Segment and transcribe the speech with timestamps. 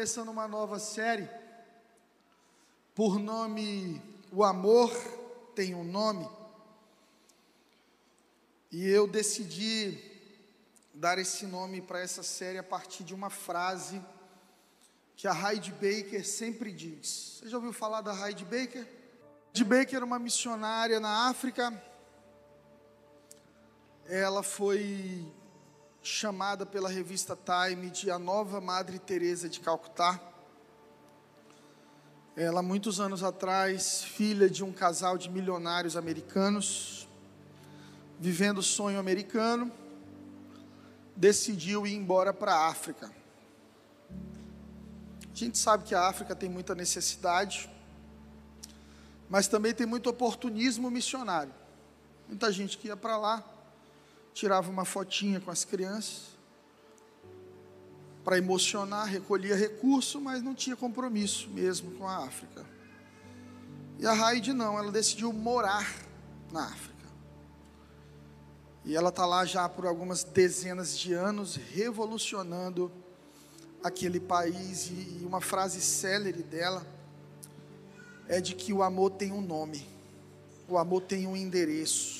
[0.00, 1.28] começando uma nova série
[2.94, 4.00] por nome
[4.32, 4.90] O Amor
[5.54, 6.26] Tem um Nome.
[8.72, 10.02] E eu decidi
[10.94, 14.02] dar esse nome para essa série a partir de uma frase
[15.14, 17.36] que a Heidi Baker sempre diz.
[17.38, 18.88] Você já ouviu falar da Heidi Baker?
[19.48, 21.78] Heidi Baker era uma missionária na África.
[24.06, 25.30] Ela foi
[26.02, 30.20] chamada pela revista Time de a nova Madre Teresa de Calcutá.
[32.34, 37.06] Ela, muitos anos atrás, filha de um casal de milionários americanos,
[38.18, 39.70] vivendo o sonho americano,
[41.14, 43.12] decidiu ir embora para a África.
[45.30, 47.68] A gente sabe que a África tem muita necessidade,
[49.28, 51.52] mas também tem muito oportunismo missionário.
[52.26, 53.44] Muita gente que ia para lá,
[54.40, 56.30] tirava uma fotinha com as crianças
[58.24, 62.64] para emocionar, recolhia recurso, mas não tinha compromisso mesmo com a África.
[63.98, 65.86] E a Raide não, ela decidiu morar
[66.50, 67.06] na África.
[68.82, 72.90] E ela está lá já por algumas dezenas de anos, revolucionando
[73.84, 74.90] aquele país.
[74.90, 76.86] E uma frase célere dela
[78.26, 79.86] é de que o amor tem um nome,
[80.66, 82.19] o amor tem um endereço.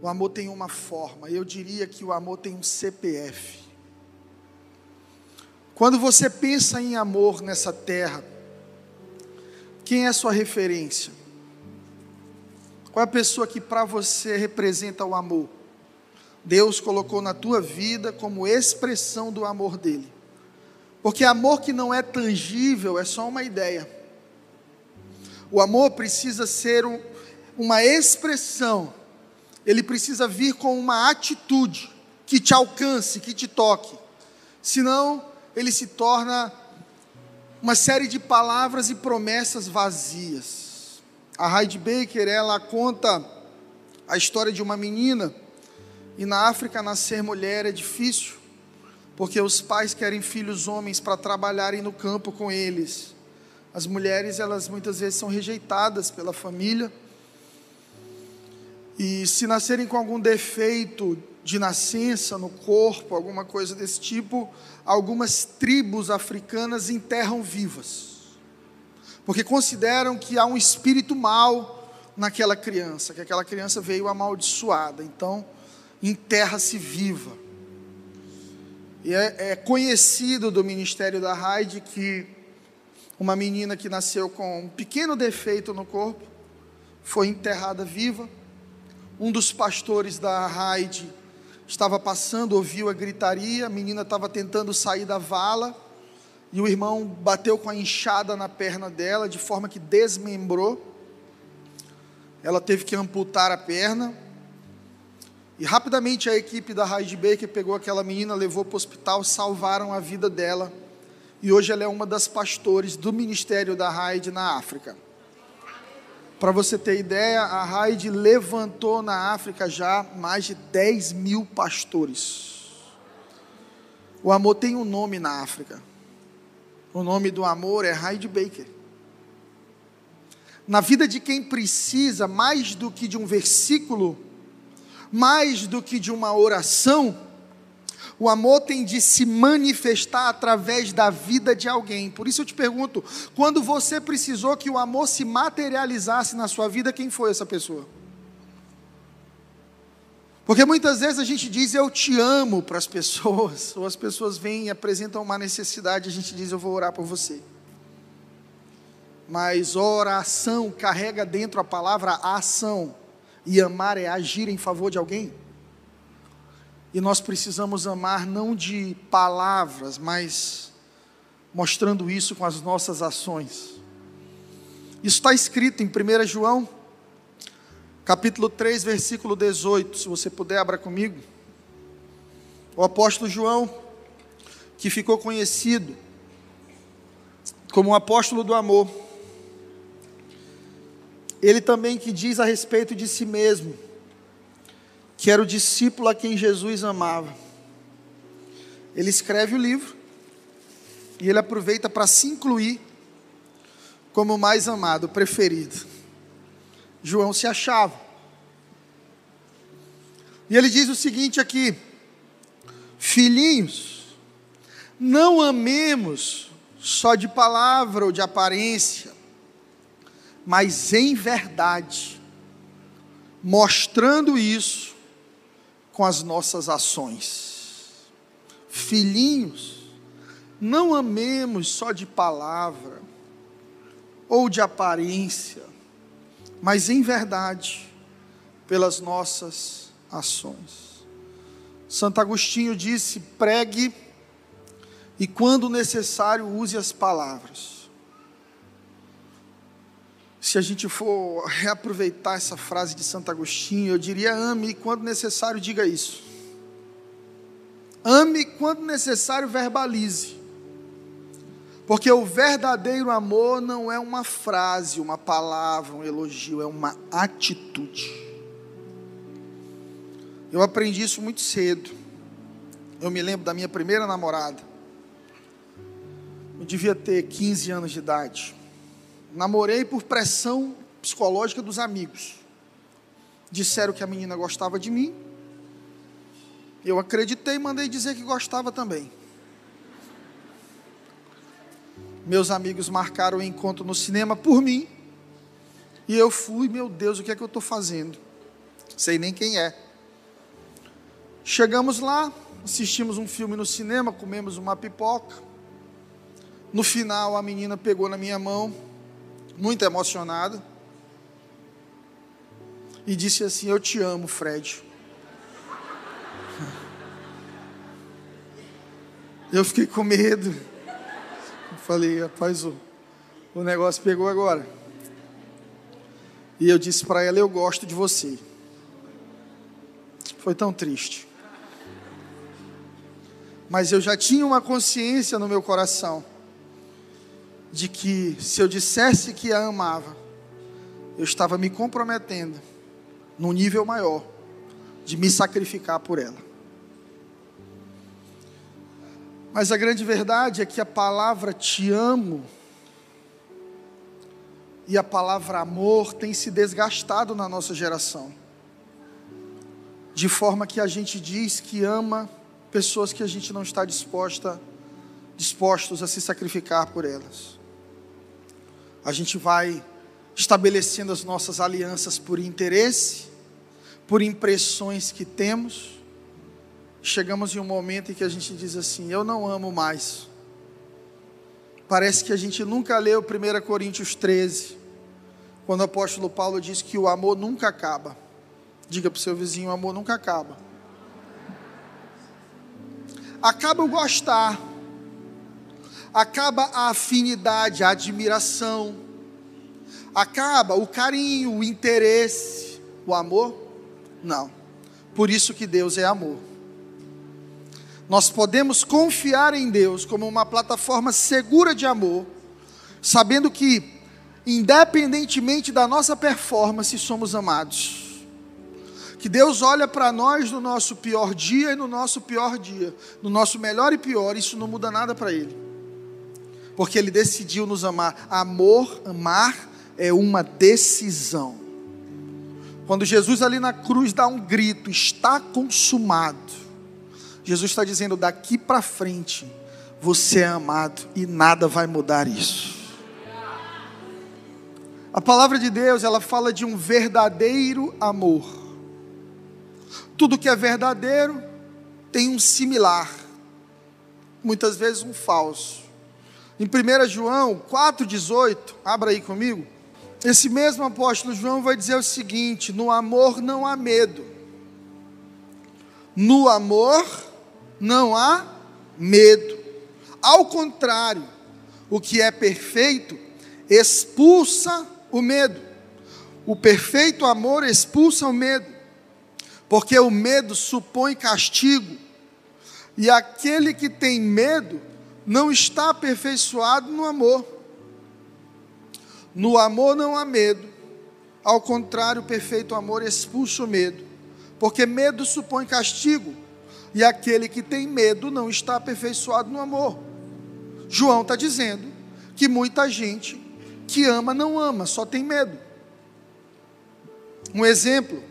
[0.00, 3.60] O amor tem uma forma, eu diria que o amor tem um CPF.
[5.74, 8.22] Quando você pensa em amor nessa terra,
[9.84, 11.12] quem é sua referência?
[12.92, 15.48] Qual é a pessoa que para você representa o amor?
[16.44, 20.12] Deus colocou na tua vida como expressão do amor dele.
[21.02, 23.88] Porque amor que não é tangível é só uma ideia.
[25.50, 27.00] O amor precisa ser um,
[27.58, 28.92] uma expressão
[29.66, 31.90] ele precisa vir com uma atitude
[32.26, 33.96] que te alcance, que te toque.
[34.62, 35.24] Senão,
[35.54, 36.52] ele se torna
[37.62, 41.02] uma série de palavras e promessas vazias.
[41.38, 43.24] A Heidi Baker, ela conta
[44.06, 45.34] a história de uma menina,
[46.16, 48.34] e na África nascer mulher é difícil,
[49.16, 53.14] porque os pais querem filhos homens para trabalharem no campo com eles.
[53.72, 56.92] As mulheres, elas muitas vezes são rejeitadas pela família,
[58.98, 64.48] e se nascerem com algum defeito de nascença no corpo, alguma coisa desse tipo,
[64.84, 68.14] algumas tribos africanas enterram vivas.
[69.26, 75.02] Porque consideram que há um espírito mal naquela criança, que aquela criança veio amaldiçoada.
[75.02, 75.44] Então,
[76.02, 77.36] enterra-se viva.
[79.02, 82.26] E é, é, conhecido do ministério da Raide que
[83.18, 86.22] uma menina que nasceu com um pequeno defeito no corpo
[87.02, 88.28] foi enterrada viva
[89.18, 91.08] um dos pastores da Raide
[91.66, 95.74] estava passando, ouviu a gritaria, a menina estava tentando sair da vala,
[96.52, 100.94] e o irmão bateu com a enxada na perna dela, de forma que desmembrou.
[102.42, 104.14] Ela teve que amputar a perna.
[105.58, 109.92] E rapidamente a equipe da Raide Baker pegou aquela menina, levou para o hospital, salvaram
[109.92, 110.72] a vida dela.
[111.42, 114.96] E hoje ela é uma das pastores do ministério da Raide na África.
[116.44, 122.70] Para você ter ideia, a Raid levantou na África já mais de 10 mil pastores.
[124.22, 125.82] O amor tem um nome na África.
[126.92, 128.66] O nome do amor é Raid Baker.
[130.68, 134.14] Na vida de quem precisa, mais do que de um versículo,
[135.10, 137.23] mais do que de uma oração,
[138.18, 142.10] o amor tem de se manifestar através da vida de alguém.
[142.10, 143.02] Por isso eu te pergunto:
[143.34, 147.86] quando você precisou que o amor se materializasse na sua vida, quem foi essa pessoa?
[150.46, 154.36] Porque muitas vezes a gente diz eu te amo para as pessoas, ou as pessoas
[154.36, 157.40] vêm e apresentam uma necessidade, a gente diz eu vou orar por você.
[159.28, 162.94] Mas oração carrega dentro a palavra ação,
[163.46, 165.32] e amar é agir em favor de alguém.
[166.94, 170.72] E nós precisamos amar não de palavras, mas
[171.52, 173.70] mostrando isso com as nossas ações.
[175.02, 176.68] Isso está escrito em 1 João,
[178.04, 179.98] capítulo 3, versículo 18.
[179.98, 181.18] Se você puder, abra comigo.
[182.76, 183.68] O apóstolo João,
[184.78, 185.96] que ficou conhecido
[187.72, 188.88] como o apóstolo do amor,
[191.42, 193.76] ele também que diz a respeito de si mesmo,
[195.24, 197.34] que era o discípulo a quem Jesus amava.
[198.94, 199.96] Ele escreve o livro
[201.18, 202.78] e ele aproveita para se incluir
[204.12, 205.86] como o mais amado, o preferido.
[207.02, 207.98] João se achava.
[210.50, 211.74] E ele diz o seguinte aqui:
[212.98, 214.14] Filhinhos,
[215.00, 219.10] não amemos só de palavra ou de aparência,
[220.44, 222.20] mas em verdade,
[223.42, 224.93] mostrando isso
[225.94, 228.10] com as nossas ações.
[228.68, 229.84] Filhinhos,
[230.60, 233.00] não amemos só de palavra
[234.28, 235.62] ou de aparência,
[236.60, 237.88] mas em verdade,
[238.66, 241.04] pelas nossas ações.
[241.88, 243.94] Santo Agostinho disse: pregue
[245.18, 247.73] e, quando necessário, use as palavras.
[250.54, 255.60] Se a gente for reaproveitar essa frase de Santo Agostinho, eu diria: ame quando necessário,
[255.60, 256.22] diga isso.
[258.04, 260.36] Ame quando necessário, verbalize.
[261.88, 268.14] Porque o verdadeiro amor não é uma frase, uma palavra, um elogio, é uma atitude.
[270.52, 271.90] Eu aprendi isso muito cedo.
[273.00, 274.62] Eu me lembro da minha primeira namorada.
[276.60, 278.54] Eu devia ter 15 anos de idade.
[279.34, 282.36] Namorei por pressão psicológica dos amigos.
[283.50, 285.12] Disseram que a menina gostava de mim.
[286.84, 289.10] Eu acreditei e mandei dizer que gostava também.
[292.24, 294.88] Meus amigos marcaram o encontro no cinema por mim.
[296.06, 298.16] E eu fui, meu Deus, o que é que eu estou fazendo?
[298.96, 299.76] Sei nem quem é.
[301.42, 302.32] Chegamos lá,
[302.64, 305.36] assistimos um filme no cinema, comemos uma pipoca.
[306.72, 308.72] No final, a menina pegou na minha mão,
[309.56, 310.62] muito emocionada,
[313.06, 314.82] e disse assim: Eu te amo, Fred.
[319.52, 320.48] Eu fiquei com medo.
[320.48, 322.74] Eu falei, rapaz, o,
[323.54, 324.66] o negócio pegou agora.
[326.58, 328.38] E eu disse para ela: Eu gosto de você.
[330.38, 331.28] Foi tão triste.
[333.68, 336.24] Mas eu já tinha uma consciência no meu coração
[337.74, 340.16] de que se eu dissesse que a amava,
[341.18, 342.60] eu estava me comprometendo
[343.36, 344.24] num nível maior
[345.04, 346.38] de me sacrificar por ela.
[349.52, 352.44] Mas a grande verdade é que a palavra te amo
[354.86, 358.32] e a palavra amor tem se desgastado na nossa geração.
[360.14, 362.30] De forma que a gente diz que ama
[362.70, 364.60] pessoas que a gente não está disposta,
[365.36, 367.63] dispostos a se sacrificar por elas
[369.04, 369.84] a gente vai
[370.34, 373.26] estabelecendo as nossas alianças por interesse,
[374.06, 376.00] por impressões que temos.
[377.02, 380.26] Chegamos em um momento em que a gente diz assim: Eu não amo mais.
[381.86, 384.78] Parece que a gente nunca leu 1 Coríntios 13,
[385.66, 388.16] quando o apóstolo Paulo diz que o amor nunca acaba.
[388.88, 390.56] Diga para o seu vizinho: o amor nunca acaba.
[393.42, 394.58] Acaba o gostar
[396.14, 398.94] acaba a afinidade, a admiração,
[400.14, 403.52] acaba o carinho, o interesse, o amor?
[404.22, 404.48] Não.
[405.12, 406.38] Por isso que Deus é amor.
[408.08, 412.24] Nós podemos confiar em Deus como uma plataforma segura de amor,
[413.02, 413.82] sabendo que,
[414.46, 418.02] independentemente da nossa performance, somos amados.
[419.18, 423.30] Que Deus olha para nós no nosso pior dia e no nosso pior dia, no
[423.30, 425.63] nosso melhor e pior, isso não muda nada para Ele
[426.76, 428.26] porque Ele decidiu nos amar.
[428.30, 431.56] Amor, amar é uma decisão.
[432.86, 436.38] Quando Jesus ali na cruz dá um grito, está consumado.
[437.42, 439.50] Jesus está dizendo: daqui para frente,
[440.00, 442.84] você é amado e nada vai mudar isso.
[445.12, 448.44] A palavra de Deus, ela fala de um verdadeiro amor.
[450.16, 451.40] Tudo que é verdadeiro
[452.10, 453.08] tem um similar,
[454.42, 455.83] muitas vezes um falso.
[456.58, 459.66] Em 1 João 4,18, abra aí comigo.
[460.24, 464.24] Esse mesmo apóstolo João vai dizer o seguinte: no amor não há medo.
[466.14, 467.04] No amor
[467.80, 468.46] não há
[468.96, 469.58] medo.
[470.22, 471.24] Ao contrário,
[471.90, 473.18] o que é perfeito
[473.68, 475.60] expulsa o medo.
[476.46, 478.66] O perfeito amor expulsa o medo,
[479.68, 481.96] porque o medo supõe castigo,
[482.96, 484.80] e aquele que tem medo
[485.26, 487.44] não está aperfeiçoado no amor.
[489.34, 490.68] No amor não há medo,
[491.42, 494.02] ao contrário, o perfeito amor expulsa o medo,
[494.58, 496.34] porque medo supõe castigo,
[496.94, 499.98] e aquele que tem medo não está aperfeiçoado no amor.
[500.88, 501.92] João está dizendo
[502.36, 503.40] que muita gente
[503.86, 505.58] que ama não ama, só tem medo.
[507.52, 508.22] Um exemplo: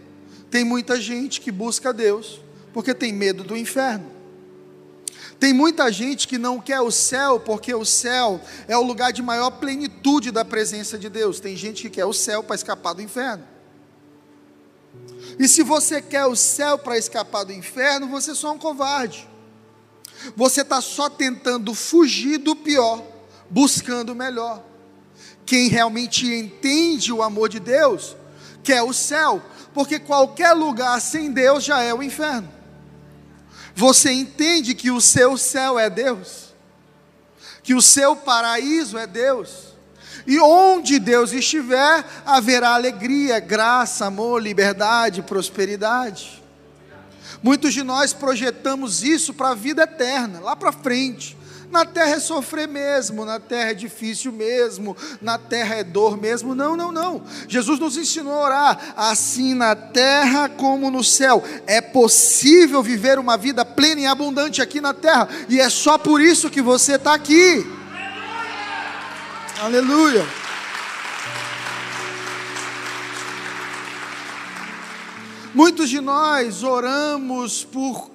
[0.49, 2.41] tem muita gente que busca Deus
[2.73, 4.12] porque tem medo do inferno.
[5.43, 9.21] Tem muita gente que não quer o céu porque o céu é o lugar de
[9.21, 11.41] maior plenitude da presença de Deus.
[11.41, 13.43] Tem gente que quer o céu para escapar do inferno.
[15.37, 19.27] E se você quer o céu para escapar do inferno, você só é um covarde.
[20.33, 23.03] Você está só tentando fugir do pior,
[23.49, 24.63] buscando o melhor.
[25.45, 28.15] Quem realmente entende o amor de Deus,
[28.63, 32.62] quer o céu, porque qualquer lugar sem Deus já é o inferno.
[33.75, 36.53] Você entende que o seu céu é Deus,
[37.63, 39.73] que o seu paraíso é Deus,
[40.27, 46.41] e onde Deus estiver, haverá alegria, graça, amor, liberdade, prosperidade.
[47.41, 51.35] Muitos de nós projetamos isso para a vida eterna, lá para frente.
[51.73, 56.53] Na terra é sofrer mesmo, na terra é difícil mesmo, na terra é dor mesmo.
[56.53, 57.23] Não, não, não.
[57.47, 61.43] Jesus nos ensinou a orar assim na terra como no céu.
[61.65, 66.21] É possível viver uma vida plena e abundante aqui na terra, e é só por
[66.21, 67.65] isso que você está aqui.
[69.59, 70.21] Aleluia.
[70.21, 70.27] Aleluia.
[75.55, 78.12] Muitos de nós oramos por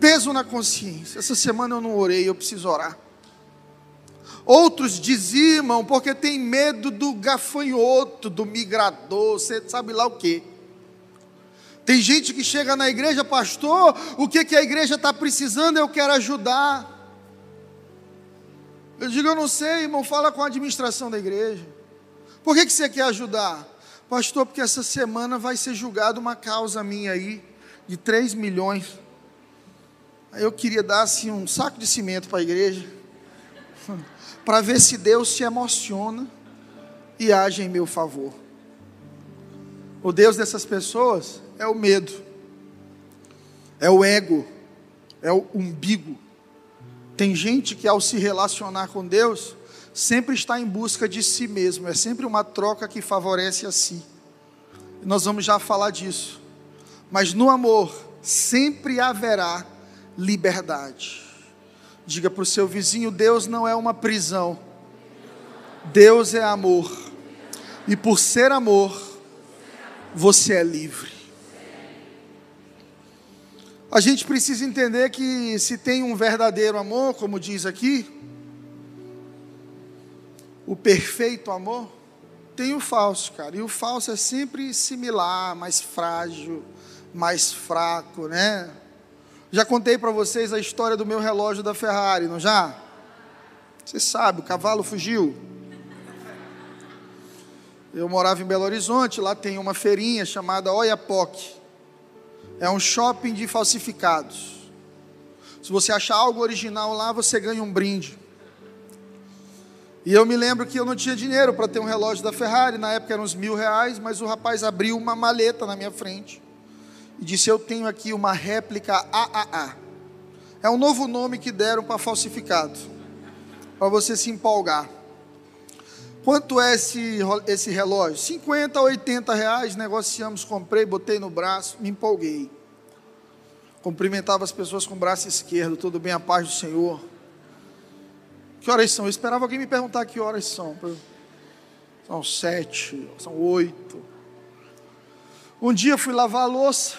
[0.00, 1.18] Peso na consciência.
[1.18, 2.98] Essa semana eu não orei, eu preciso orar.
[4.44, 10.42] Outros dizimam porque tem medo do gafanhoto, do migrador, você sabe lá o que.
[11.84, 15.88] Tem gente que chega na igreja, pastor, o que, que a igreja está precisando, eu
[15.88, 16.94] quero ajudar.
[18.98, 21.66] Eu digo, eu não sei, irmão, fala com a administração da igreja.
[22.42, 23.66] Por que, que você quer ajudar?
[24.08, 27.42] Pastor, porque essa semana vai ser julgada uma causa minha aí,
[27.88, 28.98] de 3 milhões
[30.38, 32.86] eu queria dar assim, um saco de cimento para a igreja,
[34.44, 36.26] para ver se Deus se emociona
[37.18, 38.32] e age em meu favor.
[40.02, 42.12] O Deus dessas pessoas é o medo,
[43.80, 44.46] é o ego,
[45.20, 46.18] é o umbigo.
[47.16, 49.56] Tem gente que ao se relacionar com Deus,
[49.92, 54.02] sempre está em busca de si mesmo, é sempre uma troca que favorece a si.
[55.02, 56.40] Nós vamos já falar disso.
[57.10, 59.64] Mas no amor sempre haverá
[60.16, 61.22] liberdade.
[62.06, 64.58] Diga para o seu vizinho: Deus não é uma prisão,
[65.92, 66.90] Deus é amor,
[67.86, 69.20] e por ser amor,
[70.14, 71.16] você é livre.
[73.90, 78.06] A gente precisa entender que se tem um verdadeiro amor, como diz aqui,
[80.66, 81.90] o perfeito amor,
[82.56, 83.56] tem o falso, cara.
[83.56, 86.64] E o falso é sempre similar, mais frágil,
[87.14, 88.70] mais fraco, né?
[89.56, 92.76] Já contei para vocês a história do meu relógio da Ferrari, não já?
[93.82, 95.34] Você sabe, o cavalo fugiu.
[97.94, 101.54] Eu morava em Belo Horizonte, lá tem uma feirinha chamada Oiapoque.
[102.60, 104.68] É um shopping de falsificados.
[105.62, 108.18] Se você achar algo original lá, você ganha um brinde.
[110.04, 112.76] E eu me lembro que eu não tinha dinheiro para ter um relógio da Ferrari,
[112.76, 116.44] na época eram uns mil reais, mas o rapaz abriu uma maleta na minha frente
[117.20, 119.76] e disse: Eu tenho aqui uma réplica AAA.
[120.62, 122.78] É um novo nome que deram para falsificado,
[123.78, 124.88] para você se empolgar.
[126.24, 128.16] Quanto é esse, esse relógio?
[128.16, 132.50] 50 a 80 reais, negociamos, comprei, botei no braço, me empolguei.
[133.80, 137.00] Cumprimentava as pessoas com o braço esquerdo, tudo bem, a paz do Senhor.
[138.60, 139.04] Que horas são?
[139.04, 140.76] Eu esperava alguém me perguntar que horas são.
[142.04, 144.02] São sete, são oito.
[145.62, 146.98] Um dia fui lavar a louça,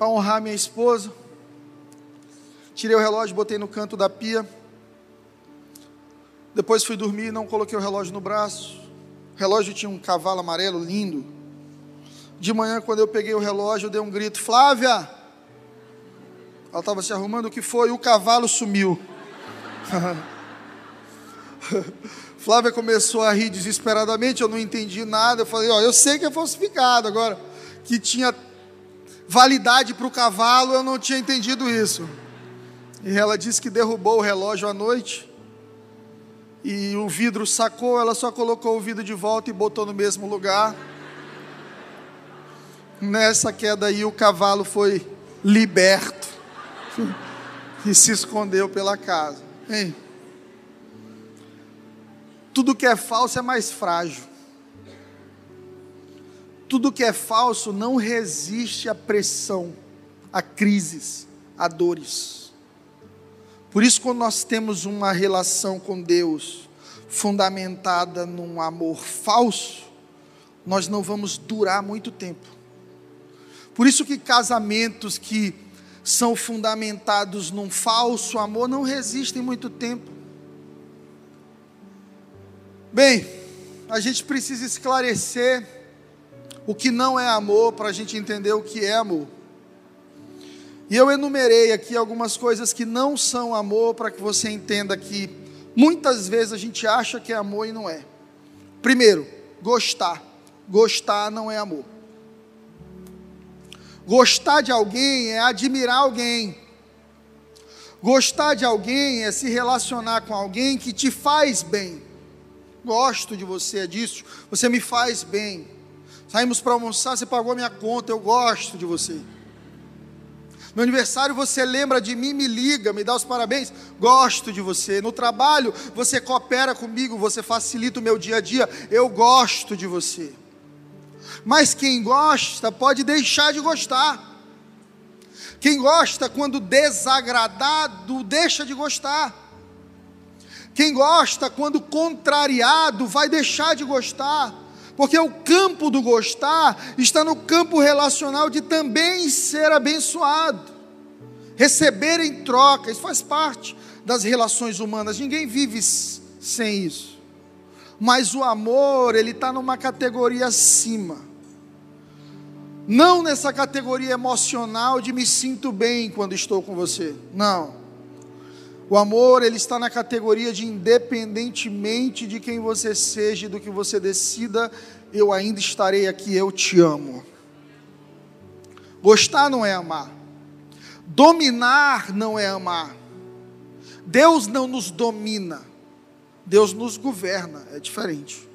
[0.00, 1.12] para honrar minha esposa.
[2.74, 4.48] Tirei o relógio, botei no canto da pia.
[6.54, 8.80] Depois fui dormir, não coloquei o relógio no braço.
[9.36, 11.22] O relógio tinha um cavalo amarelo lindo.
[12.38, 15.06] De manhã, quando eu peguei o relógio, eu dei um grito: Flávia!
[16.72, 17.90] Ela estava se arrumando, o que foi?
[17.90, 18.98] O cavalo sumiu.
[22.38, 25.42] Flávia começou a rir desesperadamente, eu não entendi nada.
[25.42, 27.38] Eu falei: Ó, eu sei que é falsificado agora,
[27.84, 28.34] que tinha
[29.30, 32.10] validade para o cavalo, eu não tinha entendido isso.
[33.04, 35.32] E ela disse que derrubou o relógio à noite.
[36.64, 40.26] E o vidro sacou, ela só colocou o vidro de volta e botou no mesmo
[40.26, 40.74] lugar.
[43.00, 45.06] Nessa queda aí, o cavalo foi
[45.44, 46.26] liberto
[47.86, 49.44] e se escondeu pela casa.
[49.68, 49.94] Hein?
[52.52, 54.24] Tudo que é falso é mais frágil.
[56.70, 59.72] Tudo que é falso não resiste à pressão,
[60.32, 61.26] a crises,
[61.58, 62.52] a dores.
[63.72, 66.70] Por isso, quando nós temos uma relação com Deus
[67.08, 69.82] fundamentada num amor falso,
[70.64, 72.46] nós não vamos durar muito tempo.
[73.74, 75.52] Por isso que casamentos que
[76.04, 80.08] são fundamentados num falso amor não resistem muito tempo.
[82.92, 83.26] Bem,
[83.88, 85.79] a gente precisa esclarecer
[86.70, 89.26] o que não é amor para a gente entender o que é amor.
[90.88, 95.28] E eu enumerei aqui algumas coisas que não são amor para que você entenda que
[95.74, 98.04] muitas vezes a gente acha que é amor e não é.
[98.80, 99.26] Primeiro,
[99.60, 100.22] gostar.
[100.68, 101.84] Gostar não é amor.
[104.06, 106.56] Gostar de alguém é admirar alguém.
[108.00, 112.00] Gostar de alguém é se relacionar com alguém que te faz bem.
[112.84, 114.22] Gosto de você, é disso.
[114.48, 115.79] Você me faz bem.
[116.30, 119.20] Saímos para almoçar, você pagou minha conta, eu gosto de você.
[120.76, 123.72] No aniversário você lembra de mim, me liga, me dá os parabéns.
[123.98, 125.02] Gosto de você.
[125.02, 128.68] No trabalho você coopera comigo, você facilita o meu dia a dia.
[128.92, 130.32] Eu gosto de você.
[131.44, 134.30] Mas quem gosta pode deixar de gostar.
[135.58, 139.34] Quem gosta, quando desagradado, deixa de gostar.
[140.72, 144.69] Quem gosta, quando contrariado, vai deixar de gostar.
[145.00, 150.60] Porque o campo do gostar está no campo relacional de também ser abençoado,
[151.56, 157.18] receber em troca, isso faz parte das relações humanas, ninguém vive sem isso.
[157.98, 161.16] Mas o amor, ele está numa categoria acima
[162.86, 167.14] não nessa categoria emocional de me sinto bem quando estou com você.
[167.32, 167.79] Não.
[168.90, 173.70] O amor, ele está na categoria de independentemente de quem você seja e do que
[173.70, 174.68] você decida,
[175.12, 177.24] eu ainda estarei aqui, eu te amo.
[179.00, 180.10] Gostar não é amar.
[181.06, 182.96] Dominar não é amar.
[184.04, 185.62] Deus não nos domina.
[186.44, 188.48] Deus nos governa, é diferente.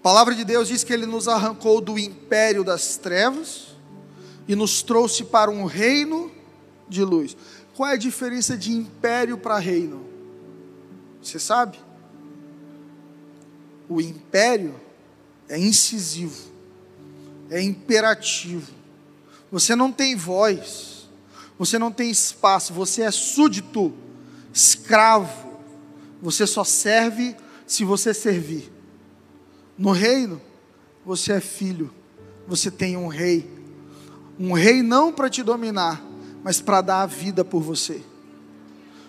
[0.00, 3.68] A palavra de Deus diz que ele nos arrancou do império das trevas
[4.48, 6.28] e nos trouxe para um reino
[6.88, 7.36] de luz.
[7.76, 10.06] Qual é a diferença de império para reino?
[11.22, 11.78] Você sabe?
[13.86, 14.74] O império
[15.46, 16.50] é incisivo,
[17.50, 18.72] é imperativo.
[19.52, 21.06] Você não tem voz,
[21.58, 23.92] você não tem espaço, você é súdito,
[24.54, 25.58] escravo.
[26.22, 27.36] Você só serve
[27.66, 28.72] se você servir.
[29.76, 30.40] No reino,
[31.04, 31.92] você é filho,
[32.48, 33.50] você tem um rei.
[34.38, 36.02] Um rei não para te dominar,
[36.46, 38.00] mas para dar a vida por você.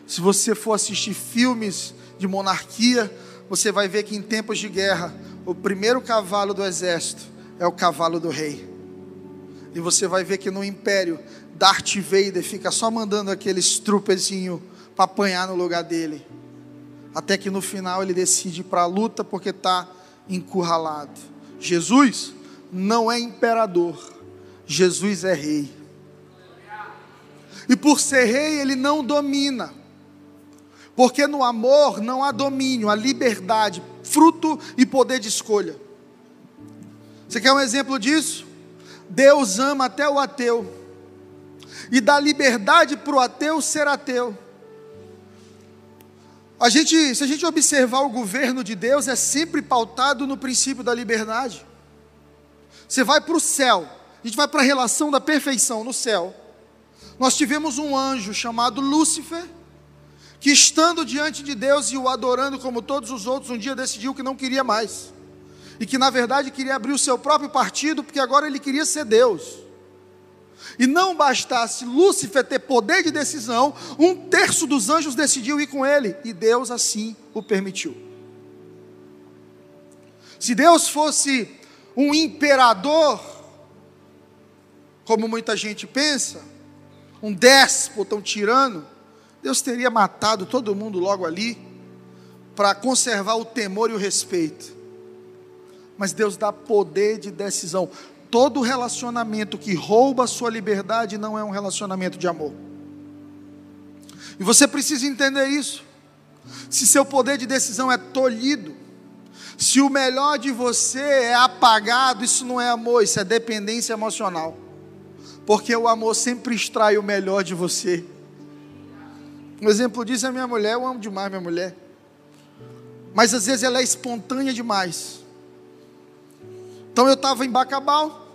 [0.08, 3.15] Se você for assistir filmes de monarquia,
[3.47, 5.13] você vai ver que em tempos de guerra,
[5.45, 7.21] o primeiro cavalo do exército
[7.60, 8.67] é o cavalo do rei.
[9.76, 11.19] E você vai ver que no império,
[11.54, 14.60] Darth Vader fica só mandando aqueles trupezinho
[14.95, 16.26] para apanhar no lugar dele.
[17.13, 19.88] Até que no final ele decide para a luta porque está
[20.28, 21.21] encurralado.
[21.60, 22.34] Jesus
[22.73, 24.12] não é imperador,
[24.65, 25.78] Jesus é rei.
[27.67, 29.73] E por ser rei, ele não domina.
[30.95, 35.75] Porque no amor não há domínio, há liberdade, fruto e poder de escolha.
[37.27, 38.47] Você quer um exemplo disso?
[39.10, 40.73] Deus ama até o ateu,
[41.91, 44.38] e dá liberdade para o ateu ser ateu.
[46.60, 50.84] A gente, se a gente observar o governo de Deus, é sempre pautado no princípio
[50.84, 51.63] da liberdade.
[52.88, 53.88] Você vai para o céu,
[54.23, 56.34] a gente vai para a relação da perfeição no céu.
[57.19, 59.43] Nós tivemos um anjo chamado Lúcifer,
[60.39, 64.13] que estando diante de Deus e o adorando como todos os outros, um dia decidiu
[64.13, 65.12] que não queria mais.
[65.80, 69.03] E que na verdade queria abrir o seu próprio partido, porque agora ele queria ser
[69.06, 69.58] Deus.
[70.77, 75.86] E não bastasse Lúcifer ter poder de decisão, um terço dos anjos decidiu ir com
[75.86, 77.95] ele, e Deus assim o permitiu.
[80.39, 81.49] Se Deus fosse
[81.95, 83.19] um imperador,
[85.03, 86.41] como muita gente pensa,
[87.21, 88.86] um déspota, um tirano,
[89.41, 91.58] Deus teria matado todo mundo logo ali,
[92.56, 94.75] para conservar o temor e o respeito.
[95.97, 97.89] Mas Deus dá poder de decisão.
[98.32, 102.51] Todo relacionamento que rouba a sua liberdade não é um relacionamento de amor.
[104.39, 105.84] E você precisa entender isso.
[106.69, 108.75] Se seu poder de decisão é tolhido,
[109.58, 114.58] se o melhor de você é apagado, isso não é amor, isso é dependência emocional.
[115.47, 118.03] Porque o amor sempre extrai o melhor de você.
[119.62, 121.73] Um exemplo disso é minha mulher, eu amo demais minha mulher.
[123.13, 125.21] Mas às vezes ela é espontânea demais.
[126.91, 128.27] Então eu estava em Bacabal,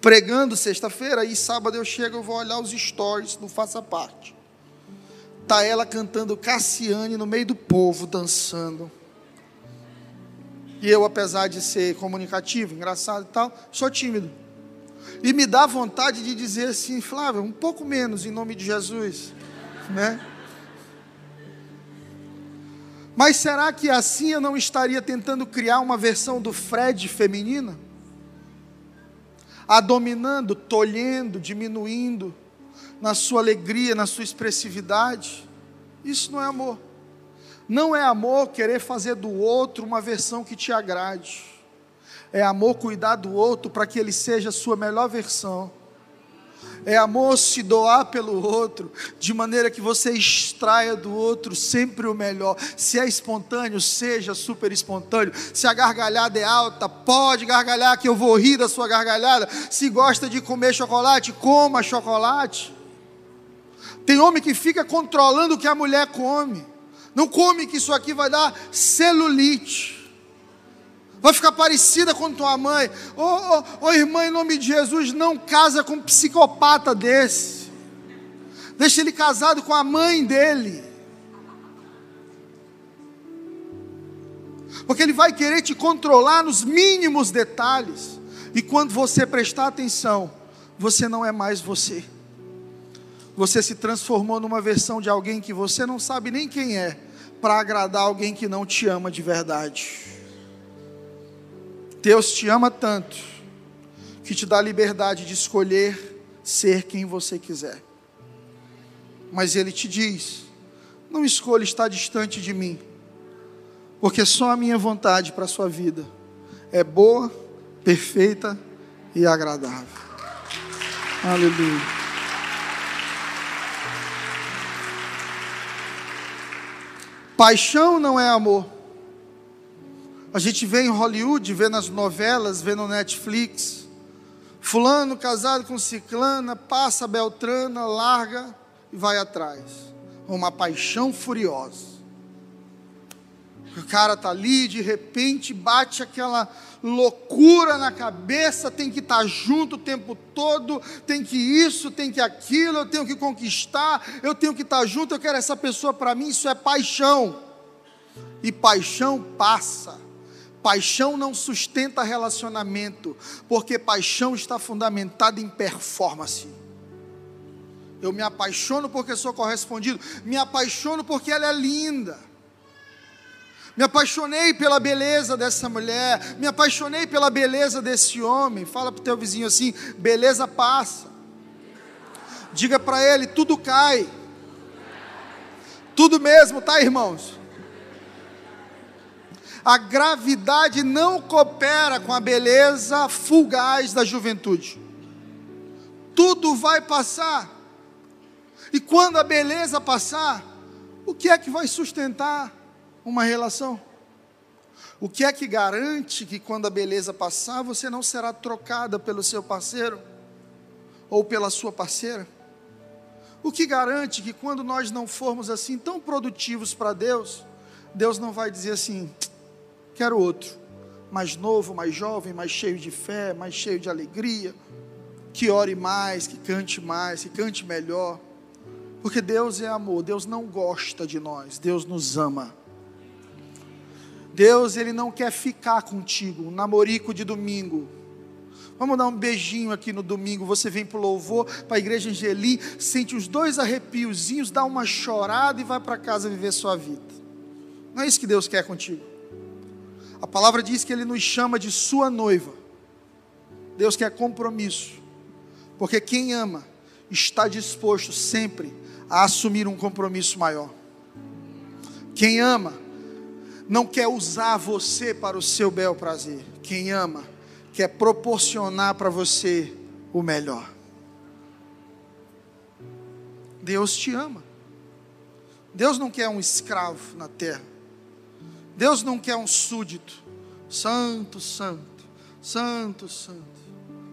[0.00, 4.34] pregando sexta-feira, e sábado eu chego, eu vou olhar os stories do Faça Parte.
[5.46, 8.90] Tá ela cantando Cassiane no meio do povo, dançando.
[10.82, 14.28] E eu, apesar de ser comunicativo, engraçado e tal, sou tímido.
[15.22, 19.32] E me dá vontade de dizer assim, Flávio, um pouco menos em nome de Jesus,
[19.90, 20.20] né?
[23.16, 27.78] Mas será que assim eu não estaria tentando criar uma versão do Fred feminina?
[29.68, 32.34] A dominando, tolhendo, diminuindo
[33.00, 35.48] na sua alegria, na sua expressividade.
[36.04, 36.78] Isso não é amor.
[37.68, 41.44] Não é amor querer fazer do outro uma versão que te agrade.
[42.32, 45.70] É amor cuidar do outro para que ele seja a sua melhor versão.
[46.84, 52.14] É amor se doar pelo outro, de maneira que você extraia do outro sempre o
[52.14, 52.56] melhor.
[52.76, 55.32] Se é espontâneo, seja super espontâneo.
[55.52, 59.48] Se a gargalhada é alta, pode gargalhar, que eu vou rir da sua gargalhada.
[59.70, 62.74] Se gosta de comer chocolate, coma chocolate.
[64.06, 66.64] Tem homem que fica controlando o que a mulher come.
[67.14, 69.99] Não come que isso aqui vai dar celulite.
[71.20, 72.88] Vai ficar parecida com tua mãe.
[73.16, 77.70] Ô oh, oh, oh, irmã, em nome de Jesus, não casa com um psicopata desse.
[78.78, 80.82] Deixa ele casado com a mãe dele.
[84.86, 88.18] Porque ele vai querer te controlar nos mínimos detalhes.
[88.54, 90.30] E quando você prestar atenção,
[90.78, 92.02] você não é mais você.
[93.36, 96.98] Você se transformou numa versão de alguém que você não sabe nem quem é,
[97.40, 100.19] para agradar alguém que não te ama de verdade.
[102.02, 103.16] Deus te ama tanto
[104.24, 107.82] que te dá liberdade de escolher ser quem você quiser.
[109.32, 110.44] Mas Ele te diz:
[111.10, 112.78] não escolha estar distante de mim,
[114.00, 116.04] porque só a minha vontade para a sua vida
[116.72, 117.30] é boa,
[117.84, 118.58] perfeita
[119.14, 119.86] e agradável.
[121.22, 121.80] Aleluia.
[127.36, 128.79] Paixão não é amor.
[130.32, 133.88] A gente vê em Hollywood, vê nas novelas, vê no Netflix.
[134.60, 138.54] Fulano casado com ciclana, passa Beltrana, larga
[138.92, 139.64] e vai atrás.
[140.28, 141.90] Uma paixão furiosa.
[143.76, 146.48] O cara tá ali, de repente bate aquela
[146.82, 152.12] loucura na cabeça, tem que estar tá junto o tempo todo, tem que isso, tem
[152.12, 155.56] que aquilo, eu tenho que conquistar, eu tenho que estar tá junto, eu quero essa
[155.56, 157.36] pessoa para mim, isso é paixão.
[158.42, 160.09] E paixão passa.
[160.62, 163.16] Paixão não sustenta relacionamento,
[163.48, 166.48] porque paixão está fundamentada em performance.
[168.02, 172.18] Eu me apaixono porque sou correspondido, me apaixono porque ela é linda.
[173.76, 178.66] Me apaixonei pela beleza dessa mulher, me apaixonei pela beleza desse homem.
[178.66, 181.08] Fala para o teu vizinho assim: beleza passa.
[182.52, 184.06] Diga para ele: tudo cai.
[185.96, 187.39] Tudo mesmo, tá, irmãos?
[189.64, 194.80] A gravidade não coopera com a beleza fugaz da juventude.
[196.14, 197.48] Tudo vai passar.
[198.72, 200.42] E quando a beleza passar,
[201.04, 202.52] o que é que vai sustentar
[203.04, 203.80] uma relação.
[205.00, 209.22] O que é que garante que quando a beleza passar, você não será trocada pelo
[209.22, 210.00] seu parceiro
[211.08, 212.28] ou pela sua parceira?
[213.42, 217.44] O que garante que quando nós não formos assim tão produtivos para Deus,
[217.94, 219.12] Deus não vai dizer assim:
[220.00, 220.56] quero outro,
[221.12, 224.54] mais novo, mais jovem, mais cheio de fé, mais cheio de alegria,
[225.30, 228.18] que ore mais, que cante mais, que cante melhor.
[229.02, 232.56] Porque Deus é amor, Deus não gosta de nós, Deus nos ama.
[234.32, 237.86] Deus, Ele não quer ficar contigo, um namorico de domingo.
[238.78, 240.46] Vamos dar um beijinho aqui no domingo.
[240.46, 244.86] Você vem para o louvor, para a igreja Angelim, sente os dois arrepiozinhos, dá uma
[244.86, 247.02] chorada e vai para casa viver sua vida.
[247.94, 249.09] Não é isso que Deus quer contigo.
[250.20, 252.52] A palavra diz que Ele nos chama de sua noiva.
[253.76, 254.92] Deus quer compromisso,
[255.78, 256.66] porque quem ama
[257.10, 258.72] está disposto sempre
[259.08, 260.70] a assumir um compromisso maior.
[262.14, 262.74] Quem ama
[263.68, 266.44] não quer usar você para o seu bel prazer.
[266.62, 267.24] Quem ama,
[267.72, 269.72] quer proporcionar para você
[270.12, 270.70] o melhor.
[273.62, 274.42] Deus te ama.
[275.72, 277.69] Deus não quer um escravo na terra.
[278.80, 280.22] Deus não quer um súdito.
[280.66, 282.02] Santo, santo,
[282.40, 283.60] santo, santo.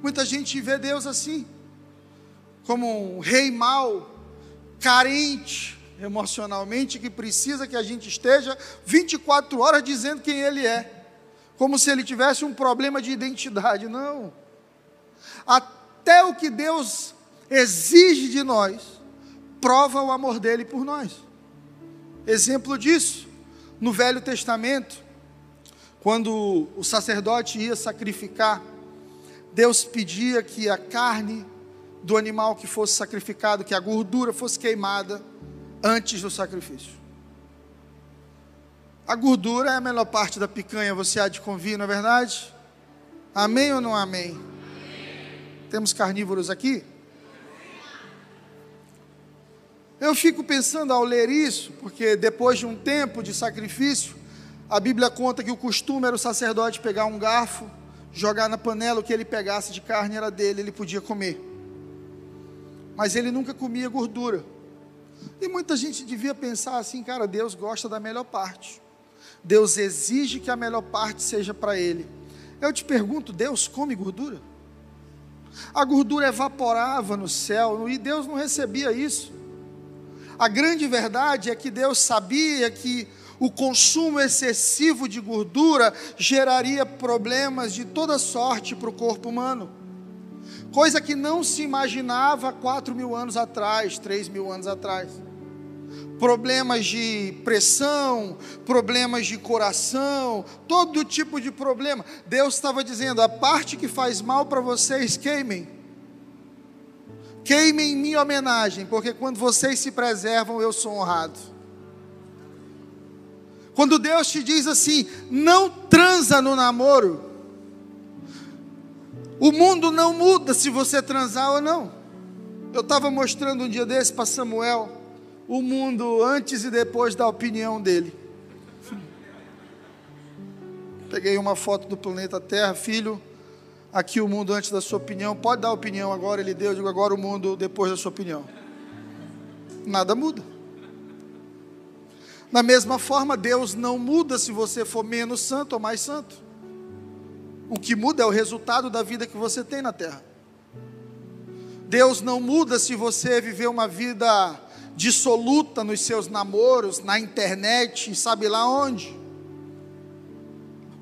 [0.03, 1.47] Muita gente vê Deus assim,
[2.65, 4.13] como um rei mau,
[4.81, 11.05] carente, emocionalmente que precisa que a gente esteja 24 horas dizendo quem ele é,
[11.57, 13.87] como se ele tivesse um problema de identidade.
[13.87, 14.33] Não.
[15.45, 17.15] Até o que Deus
[17.49, 18.81] exige de nós,
[19.61, 21.13] prova o amor dele por nós.
[22.25, 23.26] Exemplo disso,
[23.79, 25.03] no Velho Testamento,
[26.01, 28.61] quando o sacerdote ia sacrificar,
[29.53, 31.45] Deus pedia que a carne
[32.03, 35.21] do animal que fosse sacrificado, que a gordura fosse queimada
[35.83, 36.93] antes do sacrifício.
[39.07, 42.53] A gordura é a melhor parte da picanha, você há de convir, não é verdade?
[43.33, 44.31] Amém ou não amém?
[44.31, 44.39] amém.
[45.69, 46.83] Temos carnívoros aqui?
[49.99, 54.15] Eu fico pensando ao ler isso, porque depois de um tempo de sacrifício,
[54.69, 57.69] a Bíblia conta que o costume era o sacerdote pegar um garfo,
[58.13, 61.41] jogar na panela o que ele pegasse de carne era dele, ele podia comer.
[62.95, 64.45] Mas ele nunca comia gordura.
[65.41, 68.81] E muita gente devia pensar assim, cara, Deus gosta da melhor parte.
[69.43, 72.07] Deus exige que a melhor parte seja para ele.
[72.61, 74.39] Eu te pergunto, Deus come gordura?
[75.73, 79.36] A gordura evaporava no céu e Deus não recebia isso.
[80.39, 83.07] A grande verdade é que Deus sabia que
[83.39, 89.69] o consumo excessivo de gordura geraria problemas de toda sorte para o corpo humano.
[90.71, 95.09] Coisa que não se imaginava quatro mil anos atrás, três mil anos atrás.
[96.19, 102.03] Problemas de pressão, problemas de coração, todo tipo de problema.
[102.25, 105.76] Deus estava dizendo: a parte que faz mal para vocês, queimem
[107.47, 111.39] Queimem em minha homenagem, porque quando vocês se preservam, eu sou honrado.
[113.73, 117.21] Quando Deus te diz assim, não transa no namoro,
[119.39, 121.89] o mundo não muda se você transar ou não.
[122.73, 124.89] Eu estava mostrando um dia desse para Samuel
[125.47, 128.13] o mundo antes e depois da opinião dele.
[131.09, 133.21] Peguei uma foto do planeta Terra, filho
[133.91, 135.35] aqui o mundo antes da sua opinião.
[135.35, 138.45] Pode dar opinião agora, ele deu, eu digo agora o mundo depois da sua opinião.
[139.85, 140.43] Nada muda.
[142.51, 146.35] Da mesma forma, Deus não muda se você for menos santo ou mais santo.
[147.69, 150.23] O que muda é o resultado da vida que você tem na terra.
[151.89, 154.59] Deus não muda se você viver uma vida
[154.95, 159.26] dissoluta nos seus namoros, na internet, sabe lá onde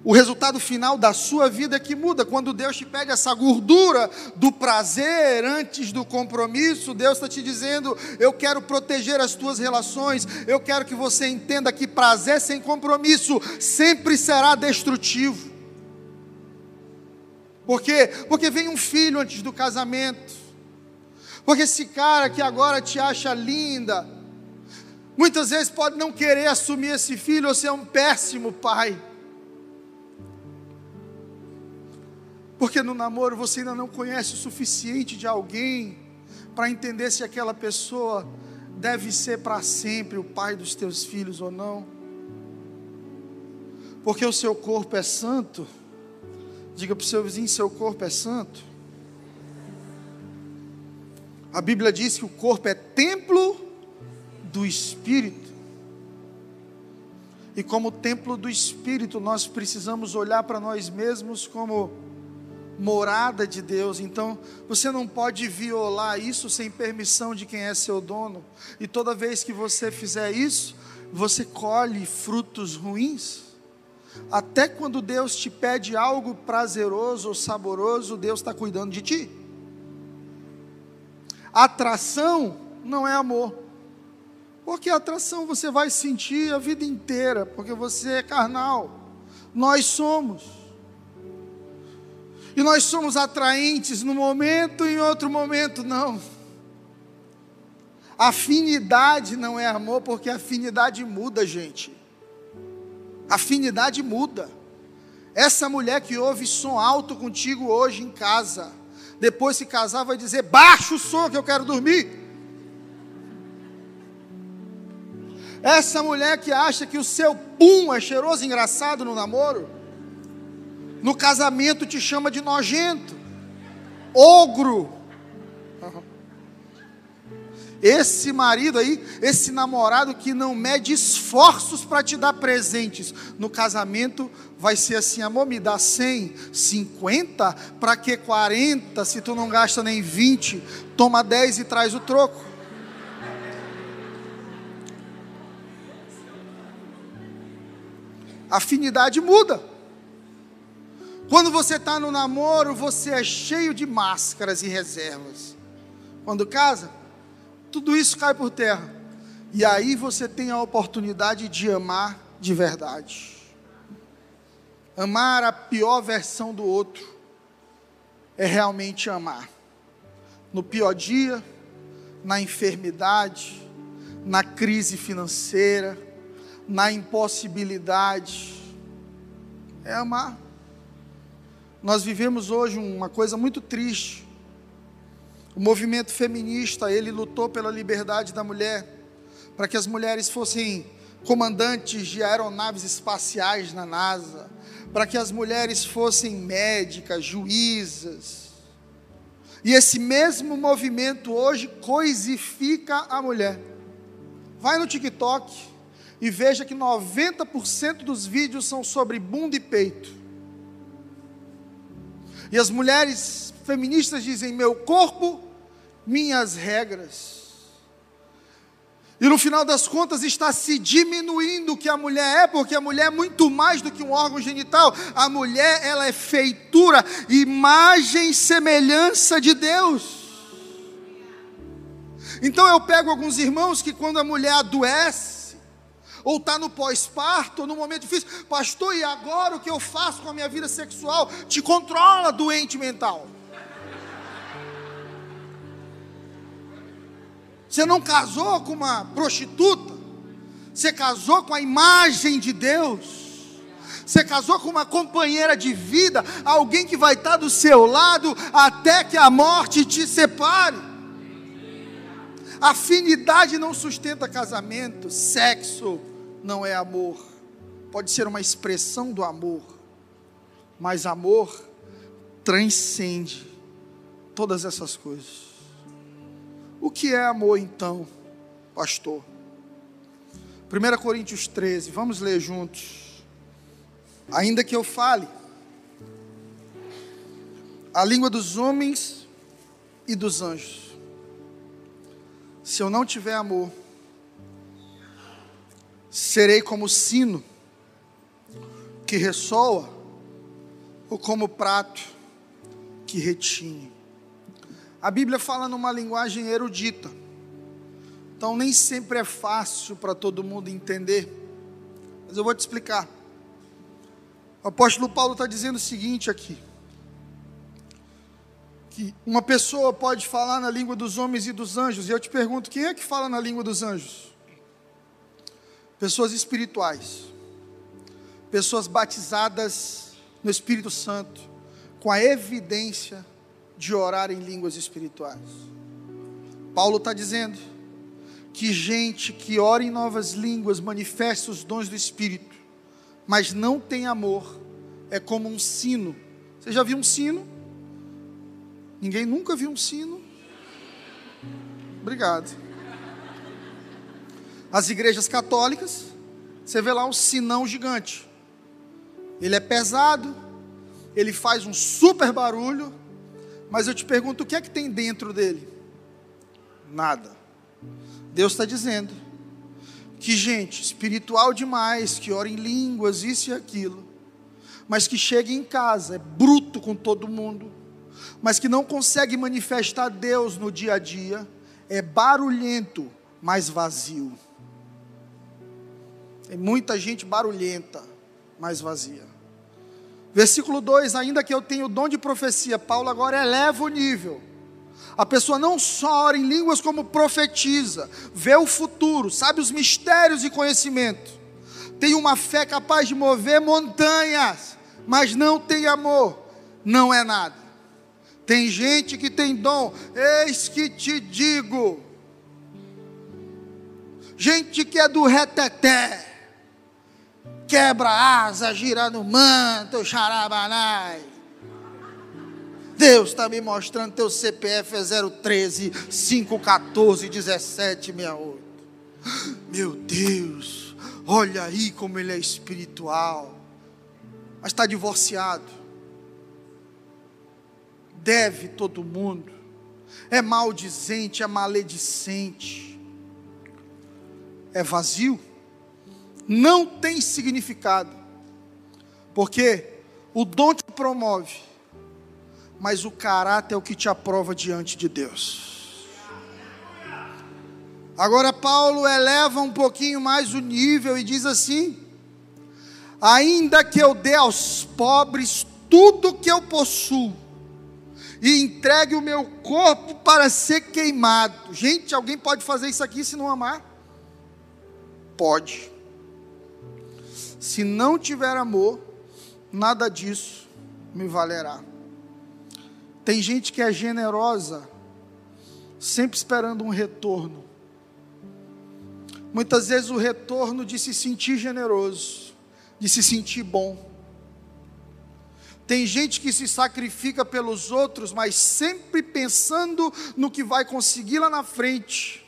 [0.06, 2.24] o resultado final da sua vida é que muda.
[2.24, 7.98] Quando Deus te pede essa gordura do prazer antes do compromisso, Deus está te dizendo:
[8.20, 13.41] Eu quero proteger as tuas relações, eu quero que você entenda que prazer sem compromisso
[13.60, 15.50] sempre será destrutivo.
[17.65, 18.12] Por quê?
[18.30, 20.36] Porque vem um filho antes do casamento.
[21.44, 24.08] Porque esse cara que agora te acha linda,
[25.18, 28.96] muitas vezes pode não querer assumir esse filho ou ser um péssimo pai.
[32.58, 35.98] Porque no namoro você ainda não conhece o suficiente de alguém
[36.56, 38.26] para entender se aquela pessoa
[38.78, 41.86] deve ser para sempre o pai dos teus filhos ou não.
[44.04, 45.68] Porque o seu corpo é santo.
[46.76, 48.63] Diga para o seu vizinho: seu corpo é santo.
[51.52, 53.58] A Bíblia diz que o corpo é templo
[54.52, 55.54] do Espírito.
[57.56, 62.05] E como templo do Espírito, nós precisamos olhar para nós mesmos como
[62.80, 64.00] morada de Deus.
[64.00, 68.44] Então, você não pode violar isso sem permissão de quem é seu dono.
[68.80, 70.76] E toda vez que você fizer isso,
[71.12, 73.44] você colhe frutos ruins.
[74.32, 79.30] Até quando Deus te pede algo prazeroso ou saboroso, Deus está cuidando de ti.
[81.54, 83.66] Atração não é amor.
[84.66, 88.90] Porque atração você vai sentir a vida inteira, porque você é carnal.
[89.54, 90.64] Nós somos.
[92.56, 96.22] E nós somos atraentes no momento e em outro momento não.
[98.18, 101.94] Afinidade não é amor, porque afinidade muda, gente.
[103.30, 104.50] Afinidade muda.
[105.34, 108.72] Essa mulher que ouve som alto contigo hoje em casa,
[109.20, 112.24] depois se casar, vai dizer: baixa o som que eu quero dormir.
[115.62, 119.68] Essa mulher que acha que o seu pum é cheiroso e engraçado no namoro,
[121.06, 123.15] no casamento te chama de nojento,
[124.12, 124.91] ogro.
[127.80, 134.32] Esse marido aí, esse namorado que não mede esforços para te dar presentes, no casamento
[134.58, 139.84] vai ser assim: amor, me dá 100, 50, para que 40 se tu não gasta
[139.84, 140.63] nem 20?
[140.98, 142.44] Toma 10 e traz o troco.
[148.50, 149.75] afinidade muda.
[151.30, 155.56] Quando você está no namoro, você é cheio de máscaras e reservas.
[156.24, 156.90] Quando casa,
[157.72, 158.94] tudo isso cai por terra.
[159.54, 163.36] E aí você tem a oportunidade de amar de verdade.
[164.96, 167.16] Amar a pior versão do outro.
[168.38, 169.50] é realmente amar.
[170.52, 171.42] No pior dia,
[172.22, 173.66] na enfermidade,
[174.26, 175.98] na crise financeira,
[176.68, 178.62] na impossibilidade,
[179.86, 180.45] é amar.
[181.86, 184.28] Nós vivemos hoje uma coisa muito triste.
[185.56, 189.06] O movimento feminista, ele lutou pela liberdade da mulher,
[189.56, 190.84] para que as mulheres fossem
[191.28, 194.50] comandantes de aeronaves espaciais na NASA,
[194.91, 198.48] para que as mulheres fossem médicas, juízas.
[199.63, 203.60] E esse mesmo movimento hoje coisifica a mulher.
[204.60, 205.56] Vai no TikTok
[206.19, 210.25] e veja que 90% dos vídeos são sobre bunda e peito.
[212.56, 215.44] E as mulheres feministas dizem: meu corpo,
[216.08, 217.44] minhas regras.
[219.20, 222.80] E no final das contas está se diminuindo o que a mulher é, porque a
[222.80, 224.96] mulher é muito mais do que um órgão genital.
[225.13, 230.04] A mulher, ela é feitura, imagem e semelhança de Deus.
[232.41, 235.45] Então eu pego alguns irmãos que quando a mulher adoece,
[236.26, 240.30] ou está no pós-parto, no momento difícil, pastor, e agora o que eu faço com
[240.30, 241.30] a minha vida sexual?
[241.48, 243.28] Te controla, doente mental.
[247.70, 249.94] Você não casou com uma prostituta,
[250.74, 253.24] você casou com a imagem de Deus.
[254.04, 259.04] Você casou com uma companheira de vida, alguém que vai estar do seu lado até
[259.04, 260.78] que a morte te separe.
[262.62, 266.00] Afinidade não sustenta casamento, sexo
[266.46, 267.18] não é amor.
[267.92, 269.64] Pode ser uma expressão do amor,
[270.80, 271.68] mas amor
[272.44, 273.52] transcende
[274.36, 275.56] todas essas coisas.
[276.80, 278.08] O que é amor então,
[278.76, 279.24] pastor?
[280.72, 283.24] 1 Coríntios 13, vamos ler juntos.
[284.32, 285.28] Ainda que eu fale
[287.92, 289.28] a língua dos homens
[290.08, 290.96] e dos anjos,
[292.64, 293.72] se eu não tiver amor,
[296.15, 297.43] Serei como sino
[299.06, 299.89] que ressoa,
[301.10, 302.01] ou como prato
[303.06, 303.91] que retine.
[305.01, 307.12] A Bíblia fala numa linguagem erudita,
[308.38, 311.28] então nem sempre é fácil para todo mundo entender,
[312.25, 313.10] mas eu vou te explicar.
[314.63, 316.58] O apóstolo Paulo está dizendo o seguinte aqui:
[318.91, 322.30] que uma pessoa pode falar na língua dos homens e dos anjos, e eu te
[322.30, 324.34] pergunto: quem é que fala na língua dos anjos?
[326.00, 327.26] Pessoas espirituais,
[328.52, 331.42] pessoas batizadas no Espírito Santo,
[332.00, 333.26] com a evidência
[333.78, 335.40] de orar em línguas espirituais.
[336.74, 337.58] Paulo está dizendo
[338.54, 342.56] que gente que ora em novas línguas manifesta os dons do Espírito,
[343.28, 344.60] mas não tem amor,
[345.10, 346.16] é como um sino.
[346.60, 347.46] Você já viu um sino?
[349.02, 350.22] Ninguém nunca viu um sino?
[352.02, 352.64] Obrigado.
[354.76, 356.08] As igrejas católicas,
[356.66, 358.30] você vê lá um sinão gigante.
[359.40, 360.36] Ele é pesado,
[361.16, 362.94] ele faz um super barulho,
[363.72, 365.66] mas eu te pergunto o que é que tem dentro dele?
[366.92, 367.32] Nada.
[368.34, 369.14] Deus está dizendo
[370.20, 374.06] que gente espiritual demais, que ora em línguas, isso e aquilo,
[374.90, 377.72] mas que chega em casa, é bruto com todo mundo,
[378.42, 381.48] mas que não consegue manifestar Deus no dia a dia,
[381.88, 383.10] é barulhento,
[383.42, 384.38] mas vazio.
[386.48, 388.04] Tem muita gente barulhenta,
[388.60, 389.24] mas vazia.
[390.34, 394.42] Versículo 2: Ainda que eu tenha o dom de profecia, Paulo agora eleva o nível.
[395.18, 400.44] A pessoa não só ora em línguas, como profetiza, vê o futuro, sabe os mistérios
[400.44, 401.32] e conhecimento.
[402.00, 404.78] Tem uma fé capaz de mover montanhas,
[405.08, 406.38] mas não tem amor,
[406.84, 407.56] não é nada.
[408.46, 409.94] Tem gente que tem dom,
[410.46, 412.04] eis que te digo.
[414.38, 416.35] Gente que é do reteté,
[417.68, 421.22] quebra asa, gira no manto, xarabanai.
[422.98, 428.64] Deus está me mostrando teu CPF é 013 514 1768.
[429.70, 430.96] Meu Deus,
[431.28, 433.60] olha aí como ele é espiritual.
[434.62, 435.66] Mas está divorciado.
[438.16, 439.52] Deve todo mundo.
[440.32, 443.00] É maldizente, é maledicente.
[444.74, 445.39] É vazio
[446.48, 448.12] não tem significado,
[449.34, 449.86] porque
[450.34, 451.62] o dom te promove,
[452.80, 456.06] mas o caráter é o que te aprova diante de Deus.
[458.18, 461.98] Agora, Paulo eleva um pouquinho mais o nível e diz assim:
[463.20, 467.34] ainda que eu dê aos pobres tudo que eu possuo,
[468.41, 471.74] e entregue o meu corpo para ser queimado.
[471.74, 473.84] Gente, alguém pode fazer isso aqui se não amar?
[475.36, 475.95] Pode.
[477.66, 478.99] Se não tiver amor,
[479.72, 480.70] nada disso
[481.16, 481.84] me valerá.
[483.26, 484.88] Tem gente que é generosa,
[485.99, 487.66] sempre esperando um retorno.
[489.51, 492.53] Muitas vezes o retorno de se sentir generoso,
[492.99, 494.11] de se sentir bom.
[495.88, 501.49] Tem gente que se sacrifica pelos outros, mas sempre pensando no que vai conseguir lá
[501.49, 502.45] na frente.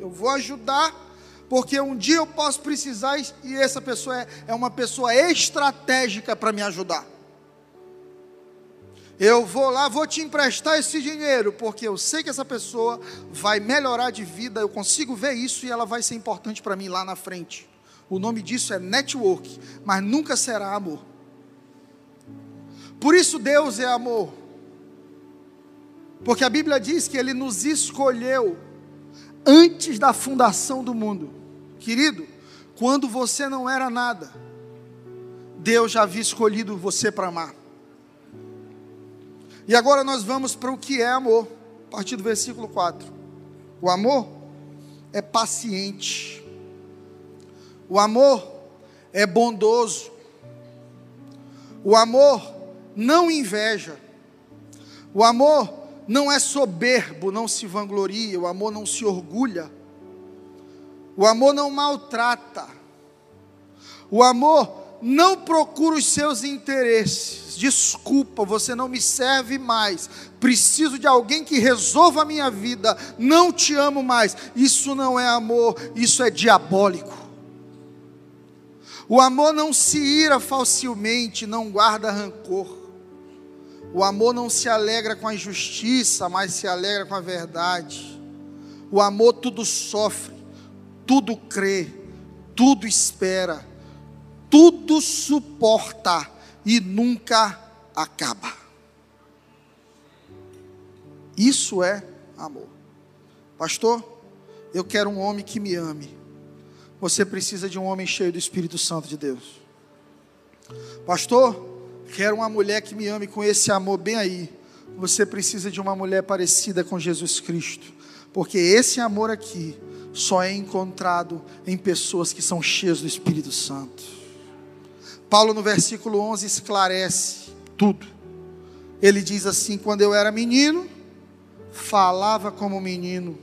[0.00, 0.94] Eu vou ajudar,
[1.48, 6.52] porque um dia eu posso precisar e essa pessoa é, é uma pessoa estratégica para
[6.52, 7.06] me ajudar.
[9.18, 13.00] Eu vou lá, vou te emprestar esse dinheiro, porque eu sei que essa pessoa
[13.32, 16.88] vai melhorar de vida, eu consigo ver isso e ela vai ser importante para mim
[16.88, 17.68] lá na frente.
[18.10, 21.00] O nome disso é network, mas nunca será amor.
[23.00, 24.32] Por isso Deus é amor.
[26.24, 28.58] Porque a Bíblia diz que Ele nos escolheu
[29.46, 31.30] antes da fundação do mundo.
[31.78, 32.26] Querido,
[32.78, 34.32] quando você não era nada,
[35.58, 37.54] Deus já havia escolhido você para amar.
[39.66, 41.48] E agora nós vamos para o que é amor,
[41.88, 43.06] a partir do versículo 4.
[43.80, 44.28] O amor
[45.12, 46.44] é paciente.
[47.88, 48.46] O amor
[49.12, 50.10] é bondoso.
[51.82, 52.42] O amor
[52.96, 53.98] não inveja.
[55.14, 59.70] O amor não é soberbo, não se vangloria, o amor não se orgulha.
[61.16, 62.66] O amor não maltrata.
[64.10, 67.56] O amor não procura os seus interesses.
[67.56, 70.08] Desculpa, você não me serve mais.
[70.40, 72.96] Preciso de alguém que resolva a minha vida.
[73.18, 74.36] Não te amo mais.
[74.54, 77.24] Isso não é amor, isso é diabólico.
[79.08, 82.83] O amor não se ira facilmente, não guarda rancor.
[83.94, 88.20] O amor não se alegra com a injustiça, mas se alegra com a verdade.
[88.90, 90.34] O amor tudo sofre,
[91.06, 91.88] tudo crê,
[92.56, 93.64] tudo espera,
[94.50, 96.28] tudo suporta
[96.66, 97.56] e nunca
[97.94, 98.52] acaba.
[101.36, 102.04] Isso é
[102.36, 102.66] amor.
[103.56, 104.02] Pastor,
[104.74, 106.18] eu quero um homem que me ame.
[107.00, 109.60] Você precisa de um homem cheio do Espírito Santo de Deus.
[111.06, 111.73] Pastor,
[112.14, 114.48] Quero uma mulher que me ame com esse amor bem aí.
[114.96, 117.92] Você precisa de uma mulher parecida com Jesus Cristo,
[118.32, 119.76] porque esse amor aqui
[120.12, 124.04] só é encontrado em pessoas que são cheias do Espírito Santo.
[125.28, 128.06] Paulo, no versículo 11, esclarece tudo.
[129.02, 130.86] Ele diz assim: Quando eu era menino,
[131.72, 133.36] falava como menino,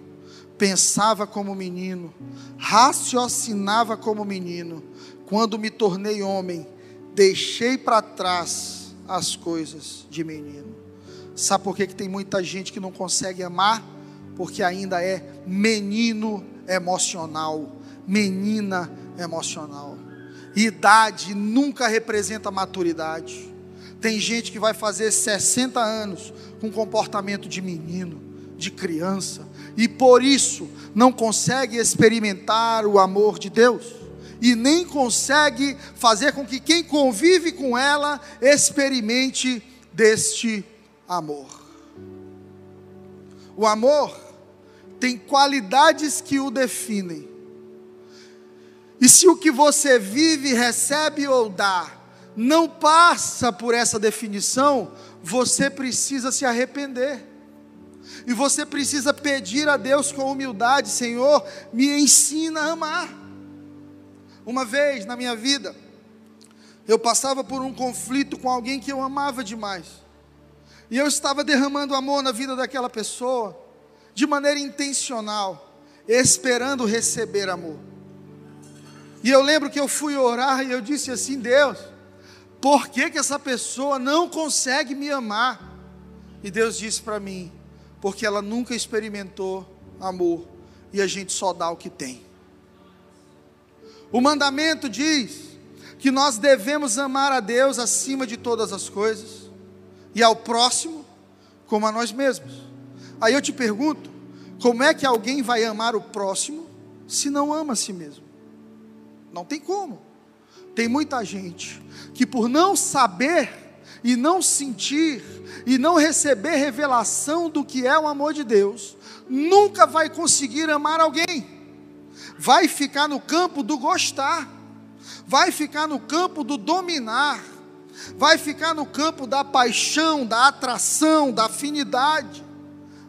[0.58, 2.14] pensava como menino,
[2.58, 4.82] raciocinava como menino.
[5.26, 6.66] Quando me tornei homem,
[7.14, 10.76] deixei para trás as coisas de menino.
[11.36, 13.84] Sabe por que, que tem muita gente que não consegue amar?
[14.36, 17.76] Porque ainda é menino emocional,
[18.08, 19.98] menina emocional.
[20.56, 23.50] Idade nunca representa maturidade.
[24.00, 28.22] Tem gente que vai fazer 60 anos com comportamento de menino,
[28.58, 29.48] de criança,
[29.78, 34.01] e por isso não consegue experimentar o amor de Deus
[34.42, 39.64] e nem consegue fazer com que quem convive com ela experimente
[39.94, 40.66] deste
[41.08, 41.48] amor.
[43.56, 44.20] O amor
[45.00, 47.30] tem qualidades que o definem.
[49.00, 52.02] E se o que você vive, recebe ou dá
[52.36, 57.28] não passa por essa definição, você precisa se arrepender.
[58.26, 63.21] E você precisa pedir a Deus com humildade: Senhor, me ensina a amar.
[64.46, 65.76] Uma vez na minha vida,
[66.88, 69.86] eu passava por um conflito com alguém que eu amava demais.
[70.90, 73.58] E eu estava derramando amor na vida daquela pessoa,
[74.14, 75.74] de maneira intencional,
[76.08, 77.80] esperando receber amor.
[79.24, 81.78] E eu lembro que eu fui orar e eu disse assim: Deus,
[82.60, 85.72] por que, que essa pessoa não consegue me amar?
[86.44, 87.52] E Deus disse para mim:
[88.02, 89.66] porque ela nunca experimentou
[90.00, 90.48] amor
[90.92, 92.26] e a gente só dá o que tem.
[94.12, 95.52] O mandamento diz
[95.98, 99.50] que nós devemos amar a Deus acima de todas as coisas
[100.14, 101.06] e ao próximo
[101.68, 102.52] como a nós mesmos.
[103.22, 104.10] Aí eu te pergunto:
[104.62, 106.68] como é que alguém vai amar o próximo
[107.08, 108.26] se não ama a si mesmo?
[109.32, 110.02] Não tem como.
[110.76, 111.82] Tem muita gente
[112.14, 113.50] que, por não saber
[114.04, 115.24] e não sentir
[115.66, 118.98] e não receber revelação do que é o amor de Deus,
[119.30, 121.51] nunca vai conseguir amar alguém
[122.38, 124.48] vai ficar no campo do gostar,
[125.28, 127.44] vai ficar no campo do dominar,
[128.18, 132.44] vai ficar no campo da paixão, da atração, da afinidade,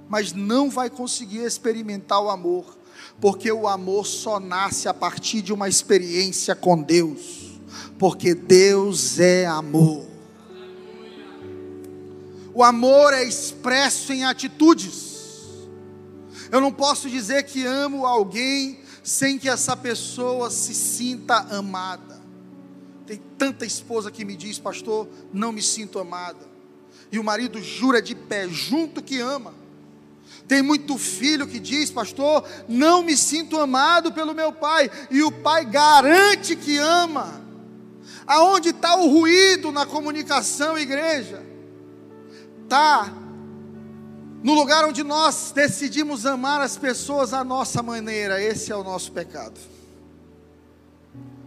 [0.08, 2.76] mas não vai conseguir experimentar o amor,
[3.20, 7.60] porque o amor só nasce a partir de uma experiência com Deus,
[7.98, 10.12] porque Deus é amor.
[12.54, 15.10] O amor é expresso em atitudes.
[16.50, 22.20] Eu não posso dizer que amo alguém sem que essa pessoa se sinta amada.
[23.06, 26.50] Tem tanta esposa que me diz, pastor, não me sinto amada.
[27.10, 29.54] E o marido jura de pé junto que ama.
[30.46, 34.90] Tem muito filho que diz, pastor, não me sinto amado pelo meu pai.
[35.10, 37.40] E o pai garante que ama.
[38.26, 41.42] Aonde está o ruído na comunicação, igreja?
[42.64, 43.21] Está
[44.42, 49.12] no lugar onde nós decidimos amar as pessoas à nossa maneira, esse é o nosso
[49.12, 49.58] pecado.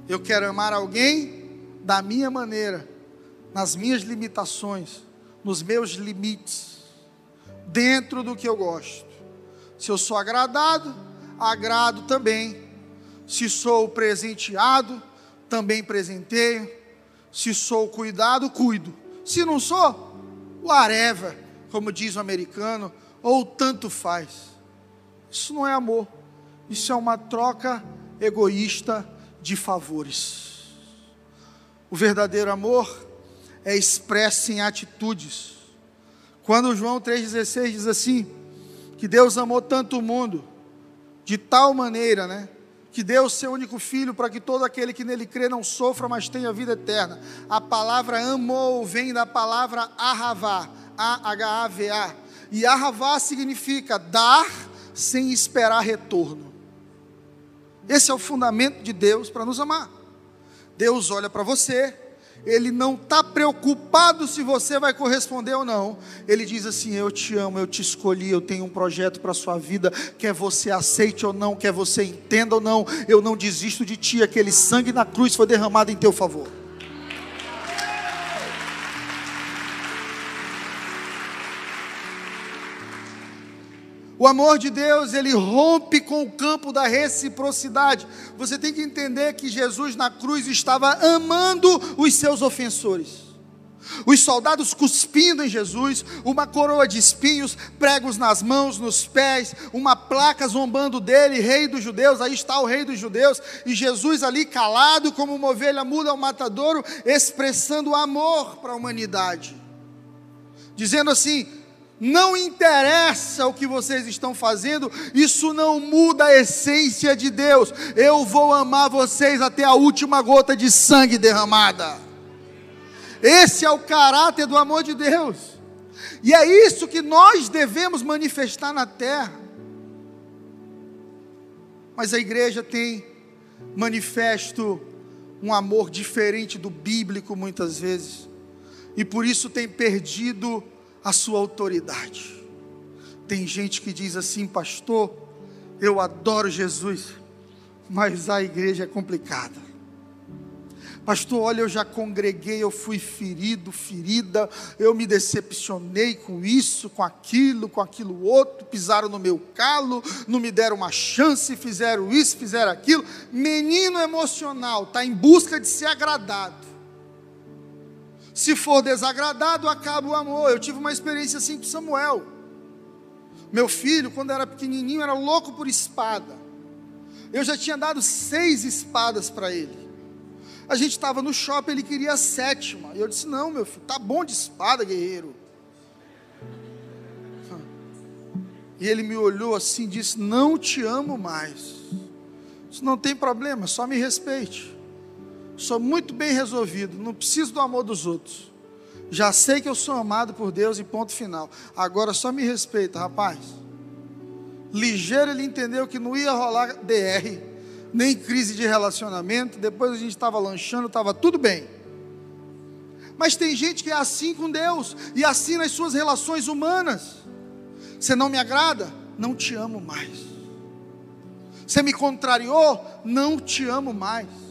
[0.07, 2.87] Eu quero amar alguém da minha maneira,
[3.53, 5.03] nas minhas limitações,
[5.43, 6.77] nos meus limites,
[7.67, 9.05] dentro do que eu gosto.
[9.77, 10.95] Se eu sou agradado,
[11.37, 12.63] agrado também.
[13.27, 15.01] Se sou presenteado,
[15.49, 16.71] também presenteio.
[17.31, 18.93] Se sou cuidado, cuido.
[19.25, 20.15] Se não sou,
[20.63, 21.44] whatever
[21.75, 22.89] como diz o americano,
[23.21, 24.29] ou tanto faz.
[25.29, 26.07] Isso não é amor,
[26.69, 27.83] isso é uma troca
[28.17, 29.05] egoísta
[29.41, 30.69] de favores.
[31.89, 33.05] O verdadeiro amor
[33.65, 35.55] é expresso em atitudes.
[36.43, 38.25] Quando João 3,16 diz assim,
[38.97, 40.45] que Deus amou tanto o mundo,
[41.25, 42.47] de tal maneira, né?
[42.89, 46.07] Que deu o seu único filho para que todo aquele que nele crê não sofra,
[46.07, 47.19] mas tenha vida eterna.
[47.49, 52.15] A palavra amou vem da palavra ahavá, a-H-A-V-A.
[52.51, 54.45] E Ahavá significa dar
[54.93, 56.53] sem esperar retorno.
[57.87, 59.89] Esse é o fundamento de Deus para nos amar.
[60.77, 61.93] Deus olha para você,
[62.45, 65.97] Ele não está preocupado se você vai corresponder ou não.
[66.27, 69.35] Ele diz assim: Eu te amo, eu te escolhi, eu tenho um projeto para a
[69.35, 69.91] sua vida.
[70.17, 74.23] Quer você aceite ou não, quer você entenda ou não, eu não desisto de ti.
[74.23, 76.47] Aquele sangue na cruz foi derramado em teu favor.
[84.17, 88.07] O amor de Deus, ele rompe com o campo da reciprocidade.
[88.37, 93.25] Você tem que entender que Jesus na cruz estava amando os seus ofensores.
[94.05, 99.95] Os soldados cuspindo em Jesus, uma coroa de espinhos, pregos nas mãos, nos pés, uma
[99.95, 104.45] placa zombando dele, rei dos judeus, aí está o rei dos judeus, e Jesus ali
[104.45, 109.55] calado como uma ovelha muda ao matadouro, expressando amor para a humanidade.
[110.75, 111.47] Dizendo assim:
[111.99, 117.73] não interessa o que vocês estão fazendo, isso não muda a essência de Deus.
[117.95, 121.97] Eu vou amar vocês até a última gota de sangue derramada.
[123.21, 125.37] Esse é o caráter do amor de Deus.
[126.21, 129.39] E é isso que nós devemos manifestar na terra.
[131.95, 133.05] Mas a igreja tem
[133.75, 134.81] manifesto
[135.41, 138.27] um amor diferente do bíblico muitas vezes.
[138.97, 140.63] E por isso tem perdido
[141.05, 142.43] a sua autoridade.
[143.27, 145.13] Tem gente que diz assim, pastor,
[145.79, 147.13] eu adoro Jesus,
[147.87, 149.63] mas a igreja é complicada.
[151.05, 154.49] Pastor, olha, eu já congreguei, eu fui ferido, ferida,
[154.79, 160.39] eu me decepcionei com isso, com aquilo, com aquilo outro, pisaram no meu calo, não
[160.39, 163.05] me deram uma chance, fizeram isso, fizeram aquilo.
[163.31, 166.74] Menino emocional, está em busca de ser agradado.
[168.35, 170.51] Se for desagradado, acaba o amor.
[170.51, 172.21] Eu tive uma experiência assim com Samuel.
[173.49, 176.37] Meu filho, quando era pequenininho, era louco por espada.
[177.31, 179.89] Eu já tinha dado seis espadas para ele.
[180.67, 182.91] A gente estava no shopping, ele queria a sétima.
[182.93, 185.33] E eu disse: Não, meu filho, tá bom de espada, guerreiro.
[188.77, 191.75] E ele me olhou assim e disse: Não te amo mais.
[192.69, 194.74] Isso não tem problema, só me respeite.
[195.57, 198.51] Sou muito bem resolvido, não preciso do amor dos outros.
[199.09, 201.49] Já sei que eu sou amado por Deus e ponto final.
[201.75, 203.37] Agora só me respeita, rapaz.
[204.73, 207.41] Ligeiro ele entendeu que não ia rolar DR,
[207.93, 209.57] nem crise de relacionamento.
[209.57, 211.65] Depois a gente estava lanchando, estava tudo bem.
[213.17, 217.17] Mas tem gente que é assim com Deus e assim nas suas relações humanas.
[217.97, 218.91] Você não me agrada?
[219.17, 220.25] Não te amo mais.
[221.65, 222.83] Você me contrariou?
[223.05, 224.44] Não te amo mais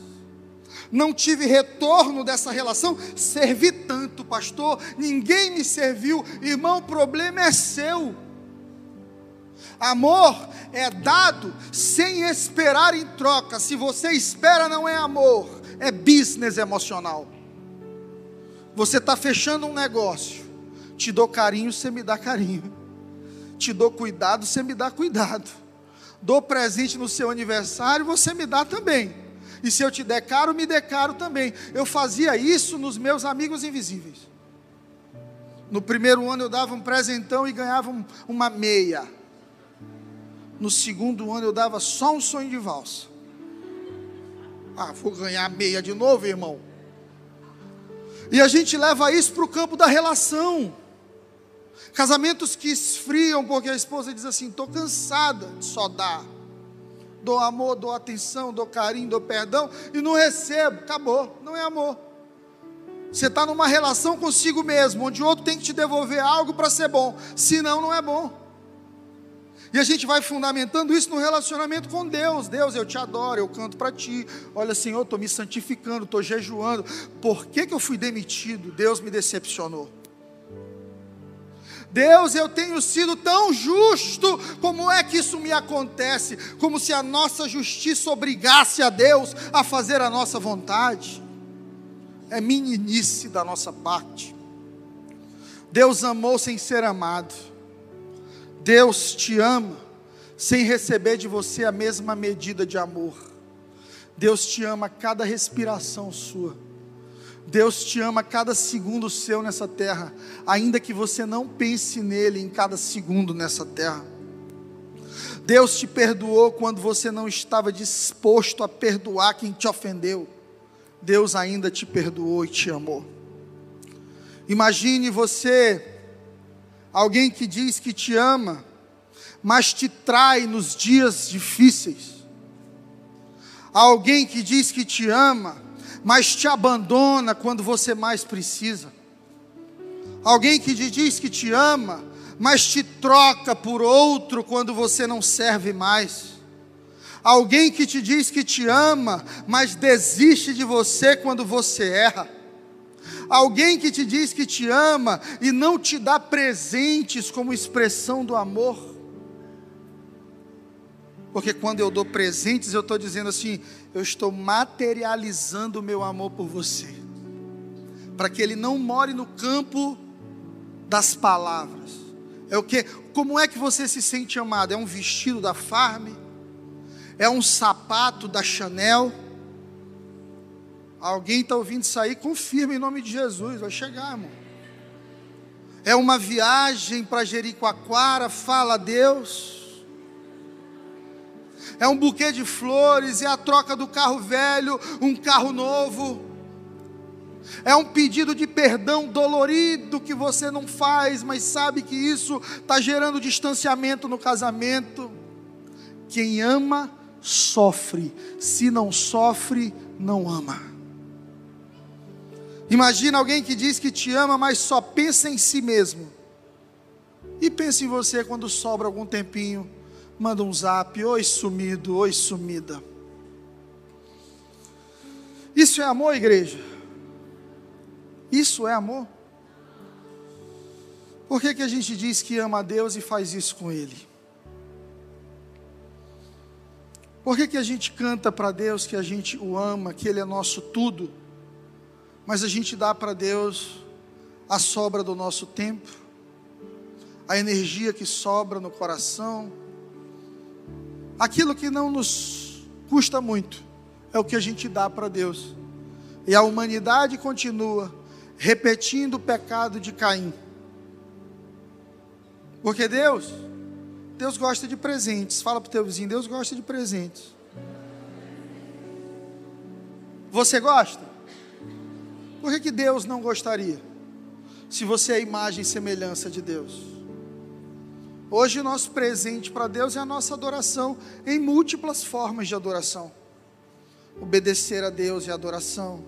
[0.94, 7.50] não tive retorno dessa relação, servi tanto, pastor, ninguém me serviu, irmão, o problema é
[7.50, 8.14] seu.
[9.80, 13.58] Amor é dado sem esperar em troca.
[13.58, 15.48] Se você espera, não é amor,
[15.80, 17.26] é business emocional.
[18.76, 20.44] Você está fechando um negócio.
[20.96, 22.72] Te dou carinho, você me dá carinho.
[23.58, 25.50] Te dou cuidado, você me dá cuidado.
[26.22, 29.23] Dou presente no seu aniversário, você me dá também.
[29.64, 31.54] E se eu te der caro, me der caro também.
[31.72, 34.28] Eu fazia isso nos meus amigos invisíveis.
[35.70, 39.08] No primeiro ano eu dava um presentão e ganhava um, uma meia.
[40.60, 43.06] No segundo ano eu dava só um sonho de valsa.
[44.76, 46.60] Ah, vou ganhar meia de novo, irmão.
[48.30, 50.76] E a gente leva isso para o campo da relação.
[51.94, 56.22] Casamentos que esfriam porque a esposa diz assim: estou cansada de só dar.
[57.24, 60.80] Dou amor, dou atenção, dou carinho, dou perdão e não recebo.
[60.80, 61.96] Acabou, não é amor.
[63.10, 66.68] Você está numa relação consigo mesmo, onde o outro tem que te devolver algo para
[66.68, 68.44] ser bom, senão não é bom.
[69.72, 72.46] E a gente vai fundamentando isso no relacionamento com Deus.
[72.46, 74.26] Deus, eu te adoro, eu canto para ti.
[74.54, 76.84] Olha, Senhor, estou me santificando, estou jejuando.
[77.22, 78.70] Por que, que eu fui demitido?
[78.70, 79.88] Deus me decepcionou.
[81.94, 86.36] Deus, eu tenho sido tão justo, como é que isso me acontece?
[86.58, 91.22] Como se a nossa justiça obrigasse a Deus a fazer a nossa vontade.
[92.30, 94.34] É meninice da nossa parte.
[95.70, 97.32] Deus amou sem ser amado.
[98.64, 99.76] Deus te ama
[100.36, 103.14] sem receber de você a mesma medida de amor.
[104.16, 106.56] Deus te ama cada respiração sua.
[107.46, 110.12] Deus te ama cada segundo seu nessa terra,
[110.46, 114.04] ainda que você não pense nele em cada segundo nessa terra.
[115.44, 120.26] Deus te perdoou quando você não estava disposto a perdoar quem te ofendeu.
[121.02, 123.04] Deus ainda te perdoou e te amou.
[124.48, 126.00] Imagine você
[126.92, 128.64] alguém que diz que te ama,
[129.42, 132.14] mas te trai nos dias difíceis.
[133.72, 135.60] Alguém que diz que te ama,
[136.04, 138.92] mas te abandona quando você mais precisa.
[140.22, 142.04] Alguém que te diz que te ama,
[142.38, 146.34] mas te troca por outro quando você não serve mais.
[147.22, 152.28] Alguém que te diz que te ama, mas desiste de você quando você erra
[153.28, 158.36] alguém que te diz que te ama e não te dá presentes como expressão do
[158.36, 158.93] amor.
[161.34, 163.58] Porque quando eu dou presentes, eu estou dizendo assim:
[163.92, 166.94] eu estou materializando o meu amor por você,
[168.16, 169.98] para que ele não more no campo
[170.88, 171.90] das palavras.
[172.48, 172.84] É o que?
[173.12, 174.74] Como é que você se sente amado?
[174.74, 176.06] É um vestido da Farm?
[177.18, 179.12] É um sapato da Chanel?
[181.00, 182.14] Alguém está ouvindo isso aí?
[182.14, 184.30] Confirma em nome de Jesus, vai chegar, irmão.
[185.84, 189.63] É uma viagem para Jericoacoara, fala a Deus.
[191.78, 196.34] É um buquê de flores, é a troca do carro velho, um carro novo.
[197.64, 202.80] É um pedido de perdão dolorido que você não faz, mas sabe que isso está
[202.80, 205.10] gerando distanciamento no casamento.
[206.08, 208.14] Quem ama, sofre.
[208.38, 210.60] Se não sofre, não ama.
[212.70, 216.10] Imagina alguém que diz que te ama, mas só pensa em si mesmo.
[217.40, 219.68] E pensa em você quando sobra algum tempinho,
[220.18, 222.82] manda um zap, oi sumido, oi sumida.
[225.54, 226.58] Isso é amor, igreja?
[228.30, 229.06] Isso é amor?
[231.28, 233.96] Por que, que a gente diz que ama a Deus e faz isso com Ele?
[237.22, 240.20] Por que, que a gente canta para Deus que a gente o ama, que Ele
[240.20, 241.10] é nosso tudo?
[242.26, 243.82] mas a gente dá para Deus
[244.48, 245.88] a sobra do nosso tempo,
[247.28, 249.52] a energia que sobra no coração,
[251.18, 253.62] aquilo que não nos custa muito,
[254.12, 255.54] é o que a gente dá para Deus.
[256.26, 257.92] E a humanidade continua
[258.36, 260.32] repetindo o pecado de Caim.
[262.62, 263.32] Porque Deus,
[264.16, 265.42] Deus gosta de presentes.
[265.42, 267.34] Fala para o teu vizinho, Deus gosta de presentes.
[270.30, 271.02] Você gosta?
[272.40, 273.80] Por que, que Deus não gostaria?
[274.68, 276.93] Se você é a imagem e semelhança de Deus.
[278.36, 283.12] Hoje o nosso presente para Deus é a nossa adoração em múltiplas formas de adoração.
[284.20, 286.04] Obedecer a Deus e adoração.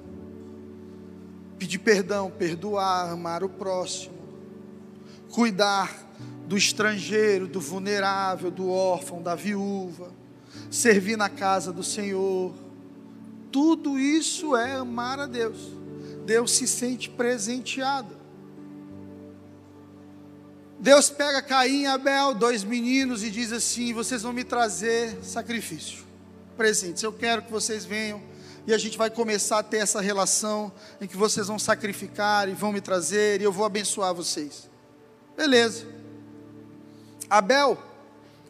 [1.57, 4.17] Pedir perdão, perdoar, amar o próximo.
[5.31, 6.05] Cuidar
[6.49, 10.11] do estrangeiro, do vulnerável, do órfão, da viúva.
[10.69, 12.53] Servir na casa do Senhor.
[13.53, 15.71] Tudo isso é amar a Deus.
[16.25, 18.26] Deus se sente presenteado.
[20.79, 26.05] Deus pega Caim e Abel, dois meninos, e diz assim: Vocês vão me trazer sacrifício,
[26.57, 27.03] presentes.
[27.03, 28.23] Eu quero que vocês venham
[28.67, 32.53] e a gente vai começar a ter essa relação em que vocês vão sacrificar e
[32.53, 34.69] vão me trazer e eu vou abençoar vocês.
[35.37, 35.87] Beleza.
[37.31, 37.81] Abel,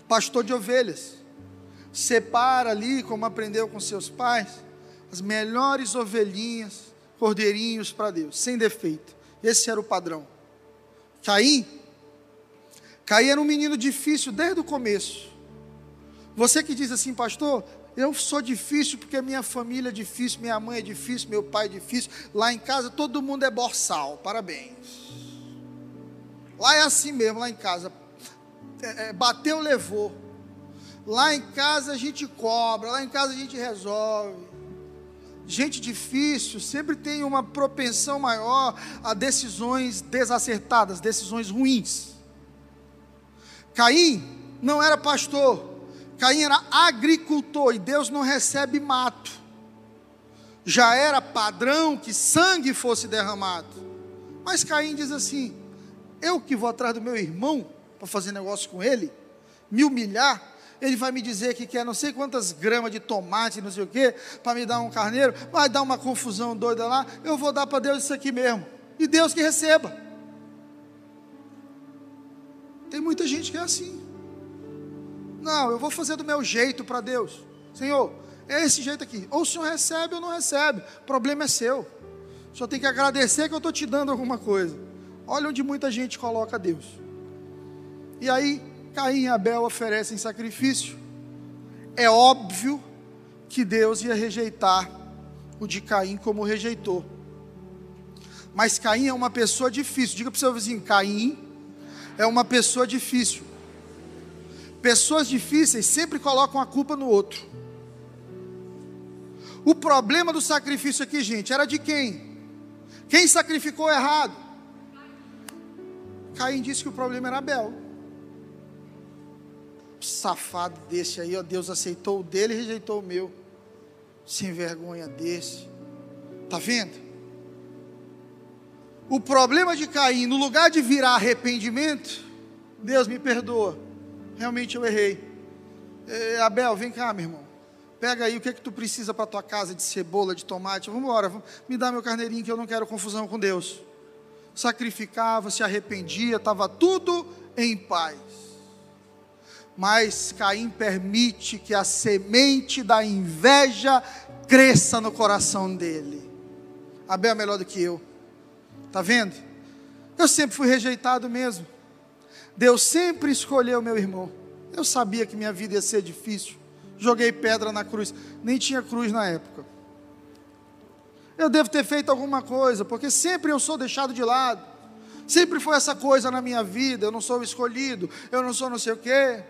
[0.09, 1.15] pastor de ovelhas,
[1.93, 4.49] separa ali, como aprendeu com seus pais,
[5.13, 9.15] as melhores ovelhinhas, cordeirinhos para Deus, sem defeito.
[9.43, 10.27] Esse era o padrão.
[11.23, 11.67] Caim,
[13.07, 15.29] Caim era um menino difícil desde o começo.
[16.35, 17.65] Você que diz assim, pastor,
[17.97, 21.69] eu sou difícil porque minha família é difícil, minha mãe é difícil, meu pai é
[21.69, 22.11] difícil.
[22.35, 25.07] Lá em casa todo mundo é borsal, parabéns.
[26.59, 27.93] Lá é assim mesmo, lá em casa.
[28.83, 30.13] É, é, bateu, levou.
[31.07, 34.37] Lá em casa a gente cobra, lá em casa a gente resolve.
[35.47, 42.16] Gente difícil sempre tem uma propensão maior a decisões desacertadas, decisões ruins.
[43.77, 44.25] Caim
[44.63, 45.77] não era pastor,
[46.19, 49.31] Caim era agricultor e Deus não recebe mato.
[50.65, 53.69] Já era padrão que sangue fosse derramado.
[54.43, 55.55] Mas Caim diz assim:
[56.23, 57.67] eu que vou atrás do meu irmão
[57.99, 59.13] para fazer negócio com ele,
[59.71, 60.43] me humilhar,
[60.81, 63.87] ele vai me dizer que quer não sei quantas gramas de tomate, não sei o
[63.87, 67.67] quê, para me dar um carneiro, vai dar uma confusão doida lá, eu vou dar
[67.67, 68.67] para Deus isso aqui mesmo.
[68.99, 70.07] E Deus que receba.
[72.91, 74.01] Tem muita gente que é assim.
[75.41, 77.45] Não, eu vou fazer do meu jeito para Deus.
[77.75, 78.13] Senhor,
[78.49, 79.29] é esse jeito aqui.
[79.31, 80.83] Ou o Senhor recebe ou não recebe.
[81.03, 81.87] O problema é seu.
[82.53, 84.77] O Senhor tem que agradecer que eu estou te dando alguma coisa.
[85.27, 86.85] Olha onde muita gente coloca Deus.
[88.21, 88.63] E aí,
[88.95, 90.99] Caim e Abel oferecem sacrifício.
[91.97, 92.83] É óbvio
[93.49, 94.91] que Deus ia rejeitar
[95.61, 97.05] o de Caim como rejeitou.
[98.55, 100.17] Mas Caim é uma pessoa difícil.
[100.17, 101.46] Diga para o seu vizinho: Caim
[102.19, 103.43] é uma pessoa difícil.
[104.81, 107.45] Pessoas difíceis sempre colocam a culpa no outro.
[109.65, 112.39] O problema do sacrifício aqui, gente, era de quem?
[113.09, 114.35] Quem sacrificou errado?
[116.37, 117.73] Caim disse que o problema era Abel.
[120.01, 123.33] Safado desse aí, ó, Deus aceitou o dele e rejeitou o meu.
[124.25, 125.69] Sem vergonha desse.
[126.49, 127.06] Tá vendo?
[129.09, 132.25] O problema de Caim, no lugar de virar arrependimento,
[132.83, 133.87] Deus me perdoa
[134.37, 135.23] realmente eu errei.
[136.07, 137.47] É, Abel, vem cá, meu irmão.
[137.99, 140.91] Pega aí o que é que tu precisa para tua casa de cebola, de tomate.
[140.91, 141.33] Vamos embora,
[141.69, 143.81] me dá meu carneirinho que eu não quero confusão com Deus.
[144.55, 147.27] Sacrificava, se arrependia, estava tudo
[147.57, 148.19] em paz.
[149.77, 154.03] Mas Caim permite que a semente da inveja
[154.47, 156.31] cresça no coração dele.
[157.09, 158.01] Abel é melhor do que eu.
[158.97, 159.35] Tá vendo?
[160.17, 161.67] Eu sempre fui rejeitado mesmo.
[162.57, 164.33] Deus sempre escolheu meu irmão.
[164.73, 166.55] Eu sabia que minha vida ia ser difícil.
[166.97, 168.15] Joguei pedra na cruz.
[168.43, 169.67] Nem tinha cruz na época.
[171.37, 174.65] Eu devo ter feito alguma coisa, porque sempre eu sou deixado de lado.
[175.29, 177.05] Sempre foi essa coisa na minha vida.
[177.05, 178.09] Eu não sou escolhido.
[178.33, 179.45] Eu não sou não sei o quê.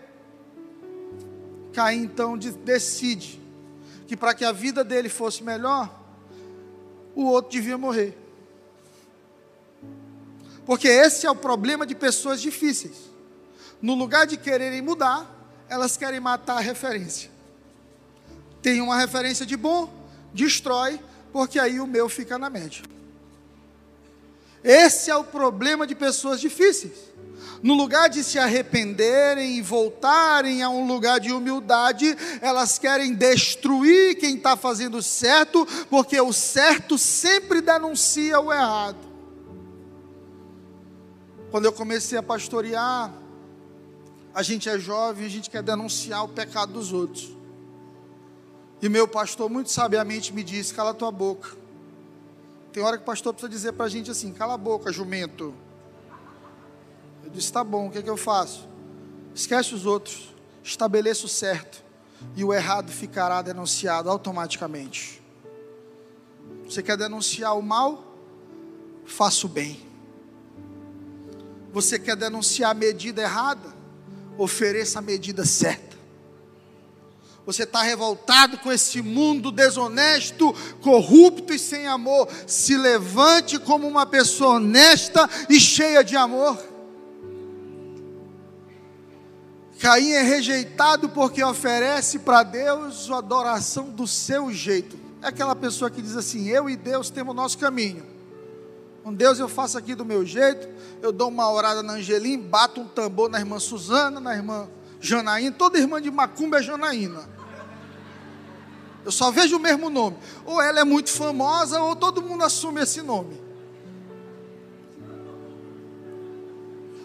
[1.71, 3.41] Caim então decide
[4.07, 5.89] que para que a vida dele fosse melhor,
[7.15, 8.26] o outro devia morrer.
[10.67, 13.09] Porque esse é o problema de pessoas difíceis.
[13.81, 15.25] No lugar de quererem mudar,
[15.69, 17.31] elas querem matar a referência.
[18.61, 19.89] Tem uma referência de bom,
[20.33, 20.99] destrói,
[21.31, 22.83] porque aí o meu fica na média.
[24.61, 26.97] Esse é o problema de pessoas difíceis.
[27.63, 34.15] No lugar de se arrependerem e voltarem a um lugar de humildade, elas querem destruir
[34.15, 39.06] quem está fazendo certo, porque o certo sempre denuncia o errado.
[41.49, 43.11] Quando eu comecei a pastorear,
[44.33, 47.35] a gente é jovem, a gente quer denunciar o pecado dos outros.
[48.81, 51.55] E meu pastor muito sabiamente me disse: cala tua boca.
[52.71, 55.53] Tem hora que o pastor precisa dizer para a gente assim: cala a boca, jumento.
[57.23, 58.67] Eu disse: tá bom, o que, é que eu faço?
[59.33, 61.83] Esquece os outros, estabeleça o certo,
[62.35, 65.23] e o errado ficará denunciado automaticamente.
[66.65, 68.03] Você quer denunciar o mal?
[69.05, 69.86] Faça o bem.
[71.73, 73.75] Você quer denunciar a medida errada?
[74.37, 75.97] Ofereça a medida certa.
[77.45, 82.27] Você está revoltado com esse mundo desonesto, corrupto e sem amor.
[82.45, 86.61] Se levante como uma pessoa honesta e cheia de amor.
[89.79, 94.99] Caim é rejeitado porque oferece para Deus a adoração do seu jeito.
[95.21, 98.16] É aquela pessoa que diz assim: Eu e Deus temos o nosso caminho.
[99.07, 100.67] Com Deus eu faço aqui do meu jeito,
[101.01, 104.67] eu dou uma orada na Angelim, bato um tambor na irmã Suzana, na irmã
[104.99, 107.23] Janaína, toda irmã de Macumba é Janaína.
[109.05, 110.17] Eu só vejo o mesmo nome.
[110.43, 113.41] Ou ela é muito famosa, ou todo mundo assume esse nome.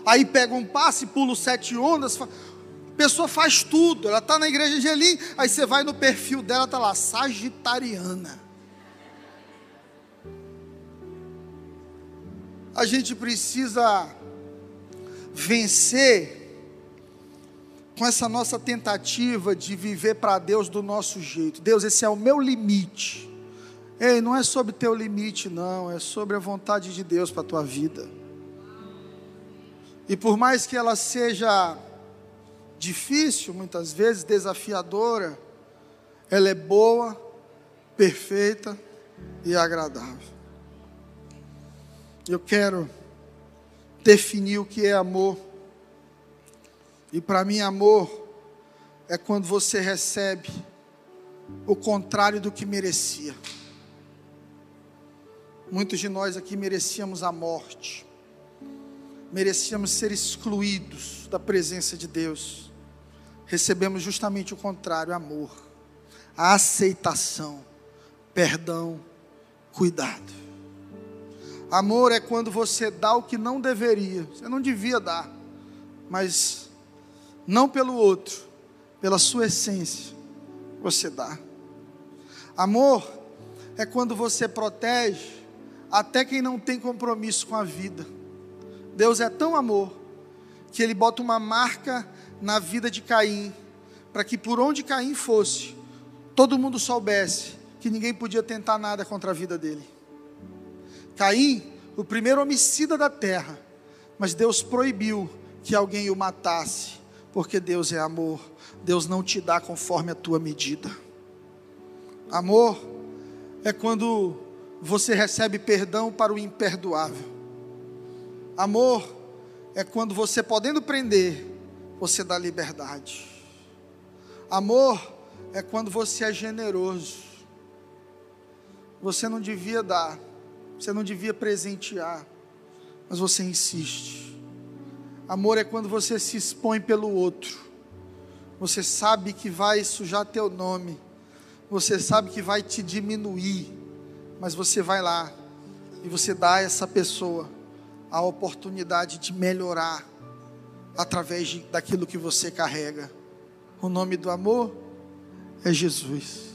[0.05, 2.21] Aí pega um passe, pula sete ondas.
[2.21, 2.27] A
[2.97, 4.09] pessoa faz tudo.
[4.09, 5.21] Ela está na igreja de.
[5.39, 8.42] Aí você vai no perfil dela, está lá, Sagitariana.
[12.75, 14.09] A gente precisa
[15.35, 16.43] vencer
[17.99, 21.61] com essa nossa tentativa de viver para Deus do nosso jeito.
[21.61, 23.31] Deus, esse é o meu limite.
[24.01, 27.45] Ei, não é sobre teu limite, não, é sobre a vontade de Deus para a
[27.45, 28.09] tua vida.
[30.09, 31.79] E por mais que ela seja
[32.79, 35.39] difícil, muitas vezes desafiadora,
[36.29, 37.15] ela é boa,
[37.97, 38.77] perfeita
[39.45, 40.32] e agradável.
[42.29, 42.89] Eu quero
[44.05, 45.37] definir o que é amor.
[47.13, 48.29] E para mim, amor
[49.09, 50.49] é quando você recebe
[51.67, 53.35] o contrário do que merecia.
[55.71, 58.07] Muitos de nós aqui merecíamos a morte,
[59.33, 62.71] merecíamos ser excluídos da presença de Deus.
[63.47, 65.51] Recebemos justamente o contrário: amor,
[66.37, 67.65] a aceitação,
[68.33, 69.01] perdão,
[69.73, 70.42] cuidado.
[71.73, 75.27] Amor é quando você dá o que não deveria, você não devia dar,
[76.11, 76.69] mas
[77.47, 78.43] não pelo outro,
[79.01, 80.15] pela sua essência,
[80.83, 81.39] você dá.
[82.55, 83.11] Amor
[83.79, 85.43] é quando você protege
[85.91, 88.07] até quem não tem compromisso com a vida.
[88.95, 89.95] Deus é tão amor
[90.73, 92.07] que ele bota uma marca
[92.39, 93.51] na vida de Caim,
[94.13, 95.75] para que por onde Caim fosse,
[96.37, 99.92] todo mundo soubesse que ninguém podia tentar nada contra a vida dele.
[101.17, 101.63] Caim,
[101.97, 103.59] o primeiro homicida da terra,
[104.19, 105.29] mas Deus proibiu
[105.63, 107.03] que alguém o matasse
[107.33, 108.41] porque Deus é amor.
[108.85, 110.91] Deus não te dá conforme a tua medida.
[112.31, 112.79] Amor
[113.65, 114.37] é quando
[114.81, 117.33] você recebe perdão para o imperdoável.
[118.57, 119.17] Amor
[119.75, 121.47] é quando você, podendo prender,
[121.99, 123.27] você dá liberdade.
[124.51, 125.01] Amor
[125.55, 127.23] é quando você é generoso.
[129.01, 130.19] Você não devia dar,
[130.83, 132.27] você não devia presentear,
[133.09, 134.37] mas você insiste.
[135.29, 137.57] Amor é quando você se expõe pelo outro.
[138.59, 140.99] Você sabe que vai sujar teu nome.
[141.71, 143.73] Você sabe que vai te diminuir.
[144.41, 145.33] Mas você vai lá
[146.03, 147.49] e você dá a essa pessoa
[148.11, 150.05] a oportunidade de melhorar
[150.99, 153.09] através daquilo que você carrega.
[153.81, 154.75] O nome do amor
[155.65, 156.52] é Jesus.